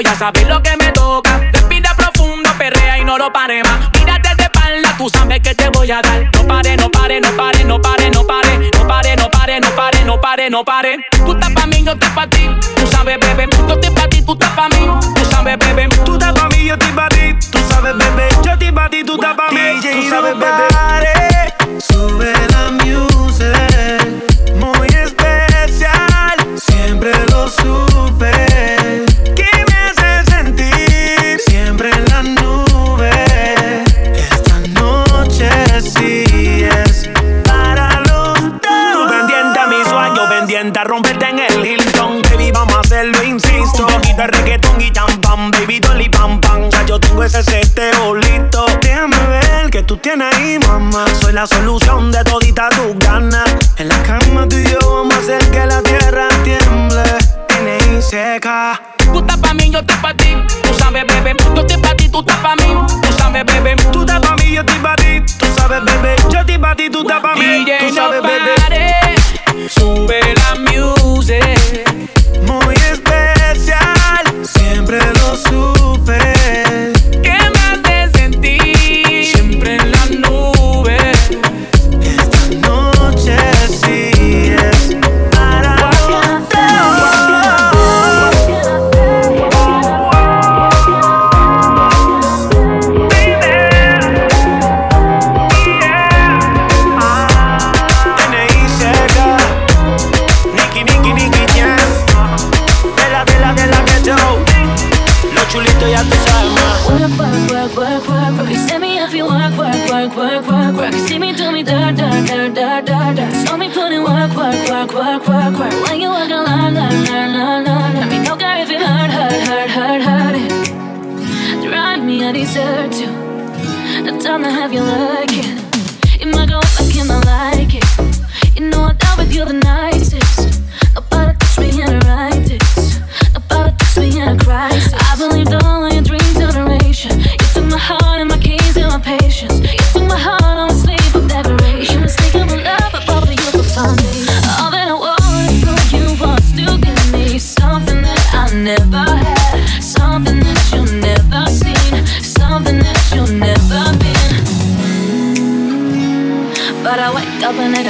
ya 0.02 0.16
sabes 0.16 0.48
lo 0.48 0.62
que 0.62 0.76
me 0.78 0.92
toca. 0.92 1.40
Respira 1.52 1.94
profundo, 1.96 2.50
perrea 2.58 2.98
y 2.98 3.06
no 3.06 3.18
lo 3.18 3.32
pare 3.32 3.62
más. 3.64 3.90
Mírate 4.00 4.36
de 4.36 4.44
espalda, 4.44 4.96
tú 4.98 5.10
sabes 5.10 5.40
que 5.42 5.54
te 5.54 5.70
voy 5.70 5.92
a 5.92 6.02
dar. 6.02 6.30
No 6.34 6.48
pare, 6.48 6.76
no 6.78 6.90
pare, 6.90 7.20
no 7.22 7.36
pare, 7.36 7.64
no 7.66 7.82
pare, 7.82 8.10
no 8.10 8.26
pare. 8.26 8.72
No 8.78 8.88
pare, 8.88 9.16
no 9.16 9.30
pare, 9.30 9.60
no 9.60 9.70
pare, 9.76 10.06
no 10.06 10.22
pare, 10.22 10.50
no 10.50 10.64
pare. 10.64 10.98
Tú 11.26 11.34
estás 11.34 11.52
pa' 11.52 11.68
mí, 11.68 11.84
yo 11.84 11.92
estoy 11.92 12.10
pa' 12.10 12.28
ti. 12.28 12.50
Tú 12.76 12.88
sabes, 12.88 13.18
bebé. 13.20 13.48
Yo 13.68 13.74
estoy 13.76 13.92
pa' 13.92 14.08
ti, 14.08 14.22
tú 14.22 14.34
estás 14.34 14.50
pa' 14.52 14.70
mí. 14.70 14.88
Tú 15.16 15.26
sabes, 15.30 15.58
bebé. 15.60 15.90
Tú 16.06 16.14
estás 16.14 16.34
pa' 16.34 16.48
mí, 16.50 16.66
yo 16.66 16.74
estoy 16.74 16.92
pa' 16.92 17.10
ti. 17.10 17.34
Tú 17.52 17.60
sabes, 17.70 17.98
bebé. 17.98 18.30
Yo 18.44 18.52
estoy 18.52 18.72
pa' 18.72 18.90
ti, 18.90 19.04
tú 19.04 19.14
estás 19.14 19.36
pa' 19.36 19.52
mí. 19.52 19.60
tú 19.82 20.10
sabes, 20.10 20.38
bebé. 20.38 21.80
Sube 21.80 22.34
la 22.50 22.72
music. 22.72 24.03
Ese 47.34 47.44
seteo 47.44 48.16
listo. 48.16 48.66
Déjame 48.82 49.18
ver 49.28 49.70
que 49.72 49.84
tú 49.84 49.98
tienes 49.98 50.34
ahí, 50.36 50.60
mamá. 50.68 51.06
Soy 51.22 51.34
la 51.34 51.48
solución 51.48 52.12
de 52.12 52.24
todita 52.24 52.70
tus 52.70 52.98
ganas. 53.00 53.50
En 53.78 53.90
la 53.90 54.02
cama 54.04 54.48
tú 54.48 54.58
y 54.58 54.66
yo 54.66 54.80
vamos 54.82 55.16
a 55.16 55.20
hacer 55.20 55.52
que 55.52 55.66
la 55.66 55.82
tierra 55.82 56.28
tiemble. 56.44 57.04
N.I. 57.60 58.02
seca. 58.02 58.82
Tú 59.12 59.20
estás 59.20 59.38
pa' 59.38 59.54
mí, 59.54 59.70
yo 59.70 59.80
estoy 59.80 59.98
pa' 59.98 60.14
ti. 60.14 60.36
Tú 60.64 60.74
sabes, 60.78 61.04
bebé. 61.08 61.36
Yo 61.56 61.62
estoy 61.62 61.78
pa' 61.78 61.96
ti, 61.96 62.10
tú 62.10 62.20
estás 62.20 62.38
pa' 62.38 62.56
mí. 62.56 62.76
Tú 63.02 63.14
sabes, 63.18 63.46
bebé. 63.46 63.76
Tú 63.92 64.02
estás 64.02 64.20
pa' 64.20 64.36
mí, 64.36 64.52
yo 64.54 64.62
estoy 64.62 64.80
pa' 64.80 64.96
ti. 64.96 65.22
Tú 65.40 65.46
sabes, 65.56 65.84
bebé. 65.84 66.16
Yo 66.30 66.40
estoy 66.40 66.58
pa' 66.58 66.76
ti, 66.76 66.90
tú 66.90 67.02
estás 67.02 67.22
pa' 67.22 67.36
mí. 67.36 67.46
DJ, 67.46 67.78
Tú 67.88 67.96
sabes, 67.96 68.22
no 68.22 68.28
bebé. 68.28 68.56
pares. 68.58 69.74
Sube 69.74 70.20
la 70.36 70.56
music. 70.72 71.44
Muy 72.46 72.76
especial, 72.76 74.24
siempre 74.44 75.00
lo 75.00 75.36
supe. 75.36 75.83
Hurt, 119.42 119.70
hurt, 119.70 119.70
hurt, 119.70 120.02
hurt, 120.02 120.36
it. 120.36 121.68
Drive 121.68 122.04
me, 122.04 122.24
I 122.24 122.32
deserve 122.32 122.92
to. 122.92 123.08
The 124.04 124.20
time 124.22 124.44
to 124.44 124.52
have 124.52 124.72
you 124.72 124.82
like 124.82 125.30
it. 125.32 126.22
You 126.22 126.28
might 126.28 126.50
go 126.50 126.58
up, 126.58 126.66
I 126.80 126.90
cannot 126.92 127.26
like 127.26 127.74
it. 127.74 128.56
You 128.56 128.70
know 128.70 128.84
I 128.84 128.94
down 128.94 129.18
with 129.18 129.34
you 129.34 129.46
the 129.46 129.54
nicest. 129.54 130.62
Nobody 130.94 131.38
touch 131.40 131.60
me 131.60 131.82
in 131.82 131.90
a 131.90 132.00
righteous. 132.00 132.33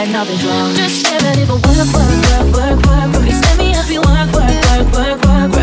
Got 0.06 0.12
nothing's 0.12 0.45
wrong. 0.45 0.76
Just 0.76 1.10
ready 1.24 1.45
for 1.45 1.54
work, 1.54 1.64
work, 1.64 2.56
work, 2.56 2.56
work, 2.56 2.86
work, 2.86 3.16
work. 3.16 3.32
Send 3.32 3.60
me 3.60 3.74
up, 3.74 3.89
you 3.89 4.01
work, 4.01 4.32
work, 4.34 4.49
work, 4.66 4.93
work, 4.93 5.26
work, 5.26 5.51
work. 5.56 5.62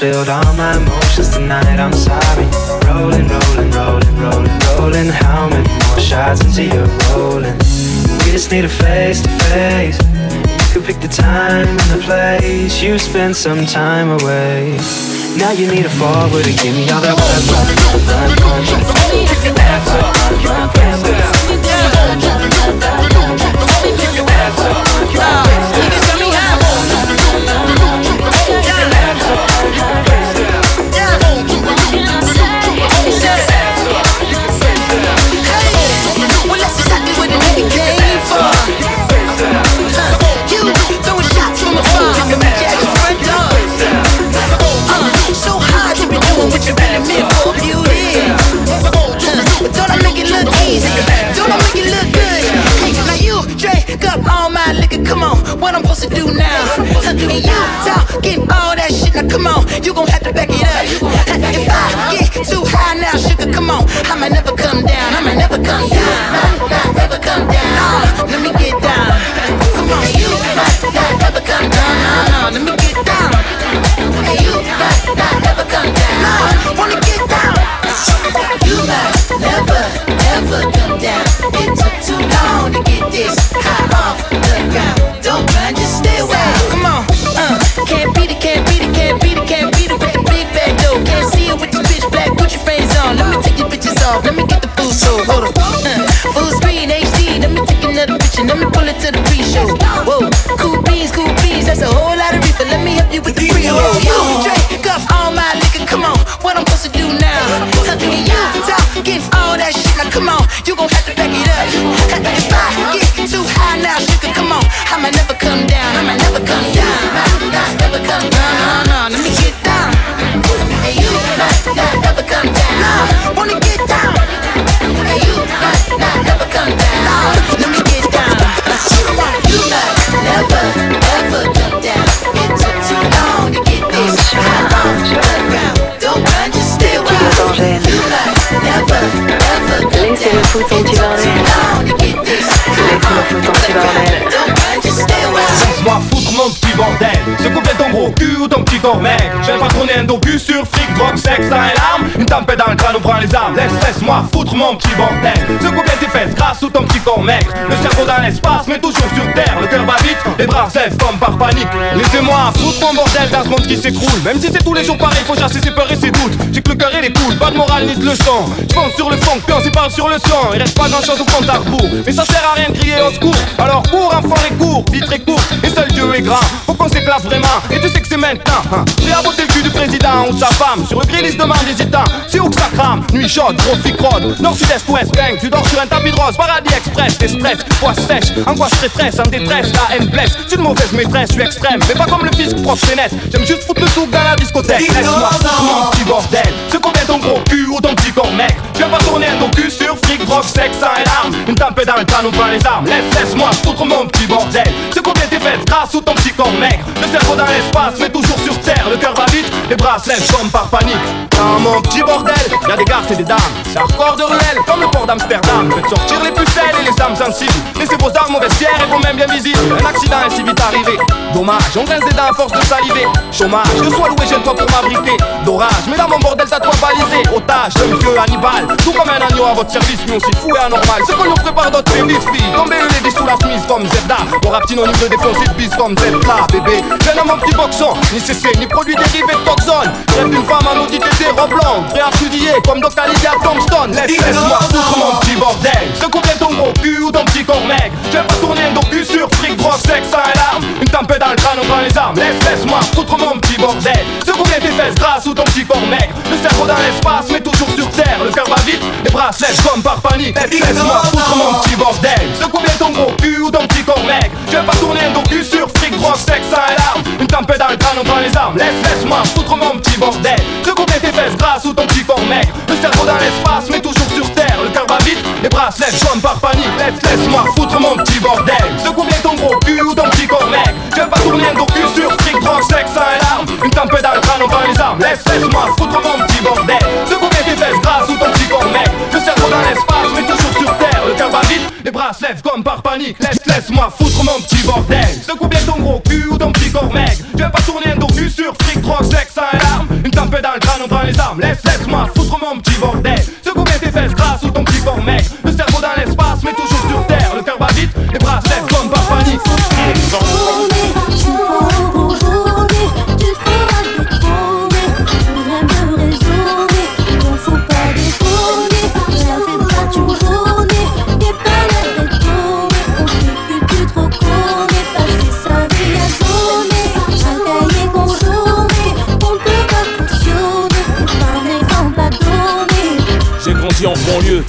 Spilled 0.00 0.30
all 0.30 0.54
my 0.54 0.78
emotions 0.78 1.28
tonight, 1.28 1.78
I'm 1.78 1.92
sorry. 1.92 2.48
Rolling, 2.88 3.28
rolling, 3.28 3.70
rolling, 3.70 4.16
rolling, 4.16 4.58
rolling. 4.78 5.08
How 5.10 5.46
many 5.50 5.68
more 5.68 6.00
shots 6.00 6.40
until 6.40 6.72
you're 6.72 6.88
rolling? 7.12 7.52
We 8.24 8.32
just 8.32 8.50
need 8.50 8.64
a 8.64 8.68
face 8.70 9.20
to 9.20 9.28
face. 9.52 9.98
You 10.00 10.72
could 10.72 10.84
pick 10.86 11.00
the 11.02 11.08
time 11.08 11.68
and 11.68 11.90
the 11.92 12.00
place. 12.02 12.80
You 12.80 12.98
spend 12.98 13.36
some 13.36 13.66
time 13.66 14.08
away. 14.22 14.78
Now 15.36 15.52
you 15.52 15.68
need 15.68 15.84
a 15.84 15.90
forward 15.90 16.44
to 16.44 16.52
give 16.54 16.74
me 16.74 16.88
all 16.88 17.02
that 17.02 17.12
work, 17.20 17.44
work, 17.52 17.68
work, 17.84 18.08
work, 18.08 18.40
work, 18.40 18.72
work. 18.72 18.88
Work, 18.88 19.44
work, 19.52 20.02
work, 20.02 20.09
what 55.60 55.74
I'm 55.74 55.82
supposed 55.82 56.02
to 56.02 56.08
do 56.08 56.26
now? 56.32 56.74
And 57.06 57.20
you 57.20 57.42
talking 57.84 58.40
all 58.50 58.74
that 58.74 58.90
shit. 58.90 59.14
Now 59.14 59.28
come 59.28 59.46
on, 59.46 59.66
you 59.84 59.92
gon' 59.92 60.08
have 60.08 60.22
to 60.22 60.32
back 60.32 60.48
it 60.50 60.64
up. 60.64 60.84
If 60.88 61.68
I 61.68 62.16
get 62.16 62.46
too 62.46 62.64
high 62.64 62.94
now, 62.98 63.16
sugar, 63.16 63.52
come 63.52 63.70
on, 63.70 63.84
I 64.08 64.14
might 64.16 64.32
never 64.32 64.56
come 64.56 64.82
down. 64.82 65.14
I 65.14 65.20
might 65.20 65.36
never 65.36 65.56
come 65.56 65.88
down. 65.88 66.32
Might 66.32 66.70
not 66.70 66.96
ever 67.04 67.18
come 67.18 67.46
down. 67.48 68.28
Let 68.30 68.40
me 68.40 68.50
get 68.58 68.69
show. 95.00 95.16
Hold 95.24 95.44
up. 95.48 95.56
Uh, 95.80 96.06
full 96.34 96.50
screen 96.60 96.90
HD. 96.90 97.40
Let 97.40 97.50
me 97.50 97.64
take 97.66 97.82
another 97.82 98.18
picture. 98.18 98.44
Let 98.44 98.58
me 98.58 98.66
pull 98.66 98.86
it 98.86 99.00
to 99.00 99.10
the 99.10 99.20
pre-show. 99.26 99.66
Whoa, 100.04 100.28
cool 100.60 100.82
beans, 100.82 101.10
cool 101.10 101.32
beans. 101.42 101.66
That's 101.66 101.80
a 101.80 101.86
whole 101.88 102.16
lot 102.16 102.36
of 102.36 102.44
reefer. 102.44 102.64
Let 102.64 102.84
me 102.84 102.92
help 102.92 103.12
you 103.12 103.22
with 103.22 103.34
the 103.34 103.48
pre-roll. 103.48 104.19
Foutre 140.50 140.68
son 140.68 140.82
petit 140.82 140.96
bordel. 140.96 141.30
Petit 141.94 142.12
bordel. 143.72 144.30
Laisse-moi 144.82 146.00
foutre 146.10 146.32
mon 146.32 146.50
petit 146.50 146.74
bordel 146.76 147.08
Ce 147.38 147.48
couplet 147.48 147.72
ton 147.78 147.90
gros 147.90 148.10
cul 148.10 148.36
ou 148.40 148.48
ton 148.48 148.62
petit 148.62 148.78
corps 148.78 149.00
mec 149.00 149.20
Je 149.42 149.52
vais 149.52 149.58
pas 149.58 149.68
tourner 149.68 149.94
un 149.98 150.04
docu 150.04 150.38
sur 150.38 150.66
fric, 150.66 150.89
drogue, 151.00 151.16
sexe, 151.16 151.48
sang 151.48 151.62
et 151.64 151.76
larmes. 151.76 152.08
Une 152.18 152.26
tempête 152.26 152.58
dans 152.58 152.70
le 152.70 152.76
crâne, 152.76 152.94
on 152.96 153.00
prend 153.00 153.18
les 153.18 153.34
armes. 153.34 153.56
Laisse, 153.56 153.72
laisse-moi 153.86 154.24
foutre 154.32 154.54
mon 154.54 154.76
petit 154.76 154.94
bordel. 154.94 155.34
Ce 155.60 155.68
couplet 155.68 155.96
tes 156.00 156.06
fesses 156.06 156.34
grâce 156.34 156.62
ou 156.62 156.68
ton 156.68 156.84
petit 156.84 157.00
corps 157.00 157.22
mec 157.22 157.46
Le 157.68 157.76
cerveau 157.76 158.04
dans 158.06 158.22
l'espace 158.22 158.66
mais 158.68 158.78
toujours 158.78 159.08
sur 159.14 159.32
terre. 159.34 159.56
Le 159.60 159.66
cœur 159.66 159.84
bat 159.84 159.96
vite, 160.02 160.18
les 160.38 160.46
bras 160.46 160.68
lèvent 160.74 160.96
comme 160.96 161.18
par 161.18 161.36
panique. 161.38 161.68
Laissez-moi 161.96 162.52
foutre 162.56 162.80
mon 162.80 162.94
bordel 162.94 163.30
dans 163.30 163.44
ce 163.44 163.48
monde 163.48 163.66
qui 163.66 163.76
s'écroule. 163.76 164.20
Même 164.24 164.40
si 164.40 164.48
c'est 164.52 164.62
tous 164.62 164.74
les 164.74 164.84
jours 164.84 164.98
pareil, 164.98 165.22
faut 165.26 165.36
chasser 165.36 165.60
ses 165.60 165.70
peurs 165.70 165.90
et 165.90 165.96
ses 165.96 166.10
doutes. 166.10 166.36
J'ai 166.52 166.62
que 166.62 166.70
le 166.70 166.76
cœur 166.76 166.94
et 166.94 167.02
les 167.02 167.10
poules, 167.10 167.36
pas 167.36 167.50
de 167.50 167.56
morale 167.56 167.86
ni 167.86 167.94
de 167.94 168.04
leçon. 168.04 168.46
Je 168.58 168.96
sur 168.96 169.10
le 169.10 169.16
fond, 169.16 169.38
puis 169.46 169.54
on 169.56 169.62
s'y 169.62 169.70
parle 169.70 169.90
sur 169.90 170.08
le 170.08 170.18
son 170.18 170.52
Il 170.54 170.60
reste 170.60 170.76
pas 170.76 170.88
grand 170.88 171.02
chose 171.02 171.20
au 171.20 171.24
compte 171.24 171.48
à 171.48 171.58
rebours. 171.58 171.88
Mais 172.06 172.12
ça 172.12 172.24
sert 172.24 172.42
à 172.50 172.54
rien 172.54 172.68
de 172.70 172.78
crier 172.78 173.00
au 173.06 173.12
secours. 173.12 173.34
Alors 173.58 173.82
cours 173.90 174.14
enfant 174.14 174.42
et 174.48 174.54
cours, 174.54 174.84
vie 174.92 175.00
très 175.00 175.18
court. 175.18 175.40
Et 175.62 175.68
seul 175.68 175.88
Dieu 175.88 176.14
est 176.14 176.22
grand, 176.22 176.40
faut 176.66 176.74
qu'on 176.74 176.88
s'éclate 176.88 177.24
vraiment. 177.24 177.46
Et 177.70 177.80
tu 177.80 177.88
sais 177.88 178.00
que 178.00 178.08
c'est 178.08 178.16
maintenant 178.16 178.62
hein. 178.72 178.84
À 179.12 179.22
le 179.22 179.62
du 179.62 179.70
président 179.70 180.26
ou 180.30 180.38
sa 180.38 180.46
femme 180.46 180.84
Sur 180.90 180.98
le 180.98 181.06
grill 181.06 181.24
il 181.24 181.30
se 181.30 181.36
demande 181.36 181.62
hésitant 181.70 182.02
C'est 182.26 182.40
où 182.40 182.50
que 182.50 182.56
ça 182.56 182.66
crame 182.74 183.04
Nuit 183.12 183.28
chaude, 183.28 183.54
gros 183.58 183.76
fic 183.76 183.94
rod 184.00 184.34
Nord, 184.40 184.56
sud-est, 184.56 184.88
ouest, 184.88 185.14
bang 185.14 185.38
Tu 185.40 185.48
dors 185.48 185.64
sur 185.68 185.80
un 185.80 185.86
tapis 185.86 186.10
de 186.10 186.16
rose, 186.16 186.36
paradis 186.36 186.74
express 186.74 187.16
Des 187.16 187.28
stress, 187.28 187.58
poids 187.78 187.94
sèche, 187.94 188.32
angoisse, 188.44 188.72
détresse 188.80 189.20
En 189.20 189.30
détresse, 189.30 189.68
la 189.72 189.94
haine 189.94 190.06
blesse. 190.06 190.36
C'est 190.48 190.56
une 190.56 190.62
mauvaise 190.62 190.90
maîtresse, 190.92 191.28
je 191.28 191.34
suis 191.34 191.42
extrême 191.42 191.78
Mais 191.88 191.94
pas 191.94 192.06
comme 192.06 192.24
le 192.24 192.32
fisc 192.32 192.60
prof, 192.64 192.82
net 192.96 193.12
J'aime 193.30 193.46
juste 193.46 193.62
foutre 193.68 193.82
le 193.82 193.86
souk 193.86 194.10
dans 194.10 194.24
la 194.24 194.34
discothèque. 194.34 194.80
Laisse-moi 194.80 195.30
foutre 195.30 195.62
mon 195.62 195.90
petit 195.90 196.04
bordel. 196.04 196.52
Ce 196.72 196.76
combien 196.78 197.04
ton 197.04 197.18
gros 197.18 197.40
cul 197.48 197.66
ou 197.66 197.80
ton 197.80 197.94
petit 197.94 198.10
corps 198.10 198.32
mec. 198.32 198.56
Tu 198.74 198.82
vas 198.82 198.88
pas 198.88 198.98
tourner 199.04 199.26
un 199.26 199.38
ton 199.38 199.50
cul 199.50 199.70
sur 199.70 199.96
fric, 200.04 200.24
drogue, 200.26 200.42
sexe, 200.42 200.78
et 200.78 201.04
larmes. 201.08 201.36
Une 201.46 201.54
tempête 201.54 201.86
dans 201.86 201.96
le 201.96 202.04
crâne, 202.04 202.26
on 202.26 202.30
prend 202.32 202.48
les 202.48 202.66
armes. 202.66 202.86
Laisse, 202.86 203.14
laisse-moi 203.14 203.50
foutre 203.62 203.84
mon 203.84 204.06
petit 204.06 204.26
bordel. 204.26 204.66
Ce 204.92 204.98
combien 204.98 205.26
tes 205.26 205.38
fesses 205.38 205.64
grâce 205.66 205.94
ou 205.94 206.00
ton 206.00 206.14
petit 206.14 206.32
corps 206.32 206.52
mec. 206.52 206.80
Le 207.00 207.06
cerveau 207.06 207.36
dans 207.36 207.46
l'espace 207.46 207.94
mais 208.00 208.08
toujours 208.08 208.38
sur 208.42 208.58
terre. 208.60 208.86
Le 208.90 208.96
cœur 208.96 209.14
va 209.14 209.26
vite, 209.26 209.50
les 209.68 209.76
bras 209.76 209.98
se 209.98 210.08
lèvent 210.08 210.32
comme 210.32 210.50
par 210.50 210.68
Dans 210.80 211.60
mon 211.60 211.80
petit 211.82 212.02
bordel, 212.02 212.34
y'a 212.68 212.76
des 212.76 212.84
garces 212.84 213.10
et 213.10 213.16
des 213.16 213.24
dames. 213.24 213.38
C'est 213.64 213.78
hardcore 213.78 214.16
de 214.16 214.24
ruelle 214.24 214.58
comme 214.66 214.80
le 214.80 214.88
port 214.88 215.06
d'Amsterdam. 215.06 215.70
Faites 215.72 215.88
sortir 215.88 216.22
les 216.24 216.32
pucelles 216.32 216.74
et 216.80 216.84
les 216.84 217.02
âmes 217.02 217.16
sensibles. 217.16 217.52
Laissez 217.78 217.96
vos 217.96 218.10
armes 218.16 218.36
au 218.36 218.40
vestiaire 218.40 218.76
et 218.82 218.90
vos 218.90 218.98
mains 218.98 219.14
bien 219.14 219.26
visibles 219.26 219.58
Un 219.80 219.86
accident 219.86 220.16
est 220.26 220.34
si 220.34 220.42
vite 220.42 220.60
arrivé. 220.60 220.98
Dommage, 221.34 221.76
on 221.76 221.84
grince 221.84 222.04
des 222.04 222.14
dents 222.14 222.30
à 222.30 222.34
force 222.34 222.52
de 222.52 222.62
saliver. 222.64 223.06
Chômage, 223.32 223.66
je 223.82 223.90
sois 223.90 224.08
loué, 224.08 224.26
j'ai 224.28 224.36
toi 224.42 224.54
pour 224.54 224.70
m'abriter. 224.70 225.16
D'orage, 225.44 225.84
mais 225.88 225.96
dans 225.96 226.08
mon 226.08 226.18
bordel 226.18 226.46
t'as 226.48 226.60
toi 226.60 226.72
balisé 226.80 227.22
Otage, 227.34 227.74
d'un 227.74 227.96
vieux 227.96 228.18
Hannibal. 228.18 228.76
Tout 228.84 228.92
comme 228.92 229.08
un 229.08 229.20
agneau 229.20 229.44
à 229.44 229.54
votre 229.54 229.70
service, 229.70 230.00
mais 230.06 230.16
aussi 230.16 230.32
fou 230.40 230.54
et 230.54 230.58
anormal. 230.58 231.02
C'est 231.06 231.16
qu'on 231.16 231.24
nous 231.24 231.34
prépare 231.34 231.70
d'autres 231.70 231.92
services, 231.92 232.24
filles 232.32 232.52
Tombez 232.54 232.76
les 233.04 233.10
sous 233.10 233.24
la 233.24 233.36
chemise 233.40 233.66
comme 233.66 233.86
Zelda 233.86 234.16
Mon 234.44 234.50
rap 234.50 234.68
de 234.68 235.08
défoncer 235.08 235.46
de 235.46 235.54
bise 235.54 235.74
comme 235.76 235.96
Zelda, 235.98 236.46
bébé. 236.52 236.82
Viens 237.02 237.14
dans 237.16 237.32
mon 237.32 237.38
petit 237.40 237.54
boxon, 237.54 237.94
ni 238.12 238.20
CC, 238.20 238.52
ni 238.58 238.66
produit 238.66 238.94
dérivé 238.94 239.32
de 239.32 239.44
toxone. 239.44 239.92
Rêve 240.16 240.30
d'une 240.30 240.44
femme 240.44 240.66
des 240.74 241.40
robes 241.40 241.50
blondes 241.50 241.86
Prêt 241.90 242.00
à 242.00 242.10
fusiller 242.16 242.52
comme 242.66 242.80
Dr. 242.80 243.02
Lydia 243.08 243.32
Tombstone. 243.42 243.92
Laisse, 243.92 244.20
laisse-moi 244.20 244.58
foutre 244.60 244.98
mon 244.98 245.18
petit 245.18 245.36
bordel. 245.36 245.72
Ce 246.00 246.06
combien 246.06 246.34
ton 246.38 246.52
gros 246.54 246.72
cul 246.80 246.98
ou 247.00 247.10
ton 247.10 247.24
petit 247.24 247.44
corps 247.44 247.64
mec 247.66 247.92
Je 248.06 248.18
vais 248.18 248.24
pas 248.24 248.34
tourner 248.34 248.62
un 248.64 248.72
docu 248.72 249.04
sur 249.04 249.28
fric, 249.34 249.56
drogue, 249.56 249.80
sexe, 249.86 250.10
sang 250.10 250.18
et 250.32 250.38
larmes. 250.38 250.64
Une 250.80 250.88
tempête 250.88 251.20
dans 251.20 251.30
le 251.30 251.36
crâne, 251.36 251.58
on 251.62 251.66
prend 251.66 251.80
les 251.80 251.96
armes. 251.96 252.16
Laisse, 252.16 252.42
laisse-moi 252.48 252.80
foutre 252.94 253.18
mon 253.18 253.38
petit 253.38 253.58
bordel. 253.58 254.04
Ce 254.26 254.32
combien 254.32 254.58
tes 254.58 254.72
fesses 254.72 254.94
grâce 254.94 255.26
ou 255.26 255.34
ton 255.34 255.44
petit 255.44 255.64
corps 255.64 255.86
mec 255.88 256.10
Le 256.30 256.36
cerveau 256.36 256.66
dans 256.66 256.78
l'espace 256.78 257.26
mais 257.30 257.40
toujours 257.40 257.70
sur 257.74 257.90
terre. 257.90 258.18
Le 258.24 258.30
cœur 258.30 258.46
va 258.48 258.62
vite, 258.62 258.82
les 259.04 259.10
bras 259.10 259.32
se 259.32 259.42
lèvent 259.42 259.62
comme 259.66 259.82
par 259.82 260.00
panique. 260.00 260.36
Laisse, 260.36 260.60
laisse-moi 260.60 261.02
foutre 261.10 261.36
mon 261.36 261.60
petit 261.60 261.76
bordel 261.76 262.28
grâce 271.40 271.64
ou 271.64 271.72
ton 271.72 271.86
petit 271.86 272.04
corps 272.04 272.24
mec 272.28 272.48
Le 272.68 272.76
cerveau 272.76 273.04
dans 273.06 273.16
l'espace 273.16 273.70
mais 273.70 273.80
toujours 273.80 274.08
sur 274.14 274.30
terre. 274.32 274.58
Le 274.62 274.70
cœur 274.70 274.86
va 274.86 274.98
vite, 274.98 275.18
les 275.42 275.48
bras 275.48 275.70
se 275.70 275.80
lèvent 275.80 276.04
comme 276.06 276.20
par 276.20 276.38
panique. 276.38 276.68
Laisse, 276.78 277.00
laisse-moi 277.02 277.44
foutre 277.56 277.80
mon 277.80 277.96
petit 277.96 278.20
bordel. 278.20 278.56
Ce 278.84 278.90
combien 278.90 279.18
ton 279.22 279.34
gros 279.34 279.58
cul 279.64 279.80
ou 279.82 279.94
ton 279.94 280.08
petit 280.10 280.26
corps 280.26 280.48
Je 280.94 281.00
vais 281.00 281.06
pas 281.06 281.18
tourner 281.20 281.48
un 281.48 281.54
docu 281.54 281.80
sur 281.94 282.12
fric, 282.20 282.40
drogue, 282.40 282.62
sexe, 282.62 282.92
sang 282.94 283.08
et 283.16 283.22
larmes 283.24 283.46
Une 283.64 283.70
tempête 283.70 284.02
dans 284.02 284.14
le 284.14 284.20
crâne, 284.20 284.42
on 284.44 284.48
prend 284.48 284.66
les 284.70 284.80
armes. 284.80 285.00
Laisse, 285.00 285.24
laisse-moi 285.26 285.66
foutre 285.78 286.00
mon 286.02 286.24
petit 286.24 286.42
bordel. 286.42 286.78
Ce 287.06 287.14
combien 287.14 287.42
tes 287.44 287.56
fesses 287.56 287.80
grâce 287.82 288.08
ou 288.08 288.16
ton 288.16 288.30
petit 288.32 288.48
corps 288.48 288.70
mec 288.72 288.90
Le 289.12 289.20
cerveau 289.20 289.48
dans 289.48 289.62
l'espace 289.68 290.10
mais 290.14 290.22
toujours 290.22 290.52
sur 290.58 290.78
terre. 290.78 291.02
Le 291.06 291.14
cœur 291.14 291.30
va 291.30 291.40
vite, 291.42 291.62
les 291.84 291.90
bras 291.90 292.12
se 292.12 292.26
lèvent 292.26 292.42
comme 292.42 292.62
par 292.62 292.82
panique. 292.82 293.18
Laisse, 293.20 293.46
laisse-moi 293.46 293.92
foutre 293.96 294.24
mon 294.24 294.40
petit 294.42 294.62
bordel. 294.64 295.08
Ce 295.26 295.32
combien 295.32 295.60
ton 295.60 295.78
gros 295.80 296.00
cul 296.08 296.26
ou 296.30 296.36
ton 296.36 296.52
petit 296.52 296.70
corps 296.70 296.92
mec 296.92 297.19
Laisse, 301.38 301.62
laisse-moi 301.64 302.06
foutre 302.14 302.38
mon 302.40 302.60
petit 302.60 302.78
bordel. 302.80 303.18
Ce 303.44 303.50
combien 303.50 303.78
tes 303.78 303.90
fesses 303.90 304.14
grâce 304.14 304.42
ou 304.42 304.50
ton 304.50 304.64
petit 304.64 304.80
mec 305.04 305.29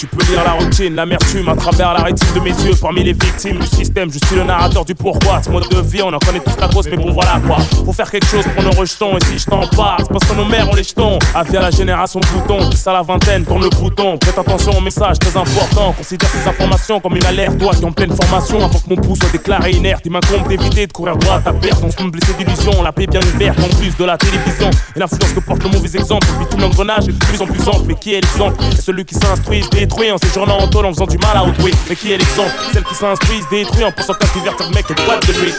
tu 0.02 0.08
peux 0.08 0.26
lire 0.32 0.43
la 0.43 0.54
routine, 0.54 0.95
l'amertume 0.95 1.47
à 1.47 1.56
travers 1.56 1.93
la 1.93 2.02
rétine 2.02 2.34
de 2.34 2.39
mes 2.39 2.49
yeux. 2.49 2.74
Parmi 2.82 3.04
les 3.04 3.14
victimes 3.14 3.60
du 3.60 3.68
système, 3.68 4.12
je 4.12 4.18
suis 4.26 4.36
le 4.36 4.43
narrateur 4.43 4.84
du 4.84 4.95
pourquoi. 4.95 5.43
Ce 5.43 5.49
mode 5.52 5.70
de 5.70 5.80
vie, 5.80 6.02
on 6.02 6.12
en 6.12 6.18
connaît 6.18 6.39
tous 6.39 6.60
la 6.60 6.68
cause, 6.70 6.88
mais 6.89 6.97
bon 6.97 7.12
voilà 7.12 7.39
quoi. 7.45 7.58
Faut 7.86 7.93
faire 7.93 8.10
quelque 8.10 8.26
chose 8.26 8.43
pour 8.56 8.64
nos 8.64 8.72
rejetons, 8.72 9.16
et 9.16 9.24
si 9.26 9.38
je 9.38 9.45
t'en 9.45 9.68
parle, 9.68 10.04
parce 10.08 10.26
que 10.26 10.34
nos 10.34 10.45
mères 10.45 10.68
ont 10.68 10.74
les 10.74 10.84
jetons. 10.84 11.20
Avis 11.36 11.56
à 11.56 11.62
la 11.62 11.70
génération 11.70 12.20
bouton, 12.34 12.68
à 12.84 12.93
la 12.93 13.04
vingtaine, 13.04 13.45
tourne 13.45 13.62
le 13.62 13.70
bouton. 13.70 14.18
Prête 14.18 14.39
attention 14.39 14.76
au 14.76 14.82
message 14.82 15.20
très 15.20 15.38
important, 15.38 15.93
considère 15.93 16.30
ces 16.32 16.49
informations 16.49 16.99
comme 16.99 17.16
une 17.16 17.26
alerte. 17.26 17.60
Toi 17.60 17.72
qui 17.76 17.86
en 17.86 17.91
pleine 17.91 18.16
formation, 18.16 18.58
avant 18.58 18.80
que 18.80 18.89
mon 18.89 18.95
pouce 18.95 19.20
soit 19.20 19.30
déclaré 19.32 19.70
inerte, 19.70 20.02
il 20.06 20.12
m'incombe 20.12 20.47
d'éviter 20.47 20.88
de 20.88 20.93
courir 20.93 21.16
droit 21.18 21.36
à 21.36 21.39
ta 21.41 21.54
perte. 21.54 21.80
On 21.84 21.91
se 21.91 22.02
me 22.02 22.10
blesser 22.10 22.34
d'illusions, 22.39 22.82
la 22.82 22.91
paix 22.91 23.06
bien 23.06 23.22
ouverte, 23.36 23.60
en 23.60 23.78
plus 23.78 23.95
de 23.95 24.06
la 24.06 24.18
télévision. 24.18 24.72
Et 24.95 24.99
l'influence 24.99 25.34
que 25.34 25.41
porte 25.41 25.64
le 25.64 25.70
mauvais 25.70 25.95
exemple, 25.95 26.26
puis 26.39 26.47
tout 26.49 26.58
l'engrenage 26.58 27.08
est 27.08 27.12
de 27.12 27.24
plus 27.24 27.39
en 27.39 27.45
plus 27.45 27.68
ample. 27.68 27.86
Mais 27.86 27.93
qui 27.93 28.16
est 28.16 28.22
l'exemple? 28.22 28.58
Celui 28.80 29.06
qui 29.06 29.14
s'instruit, 29.14 29.62
détruit 29.92 30.12
en 30.12 30.18
séjournant 30.18 30.58
en 30.58 30.68
tôle 30.68 30.86
en 30.86 30.94
faisant 30.94 31.06
du 31.06 31.18
mal 31.18 31.36
à 31.36 31.44
autrui. 31.44 31.74
Mais 31.89 31.96
qui 31.96 32.12
est 32.12 32.18
l'exemple 32.18 32.52
Celle 32.74 32.84
qui 32.84 32.96
s'instruit, 32.96 33.42
se 33.42 33.50
détruit 33.50 33.84
en 33.84 33.92
pensant 33.92 34.14
qu'à 34.14 34.28
se 34.28 34.34
divertir 34.34 34.68
le 34.68 34.76
mec 34.76 34.86
est 34.89 35.06
boîte 35.06 35.28
de 35.28 35.34
lui. 35.34 35.54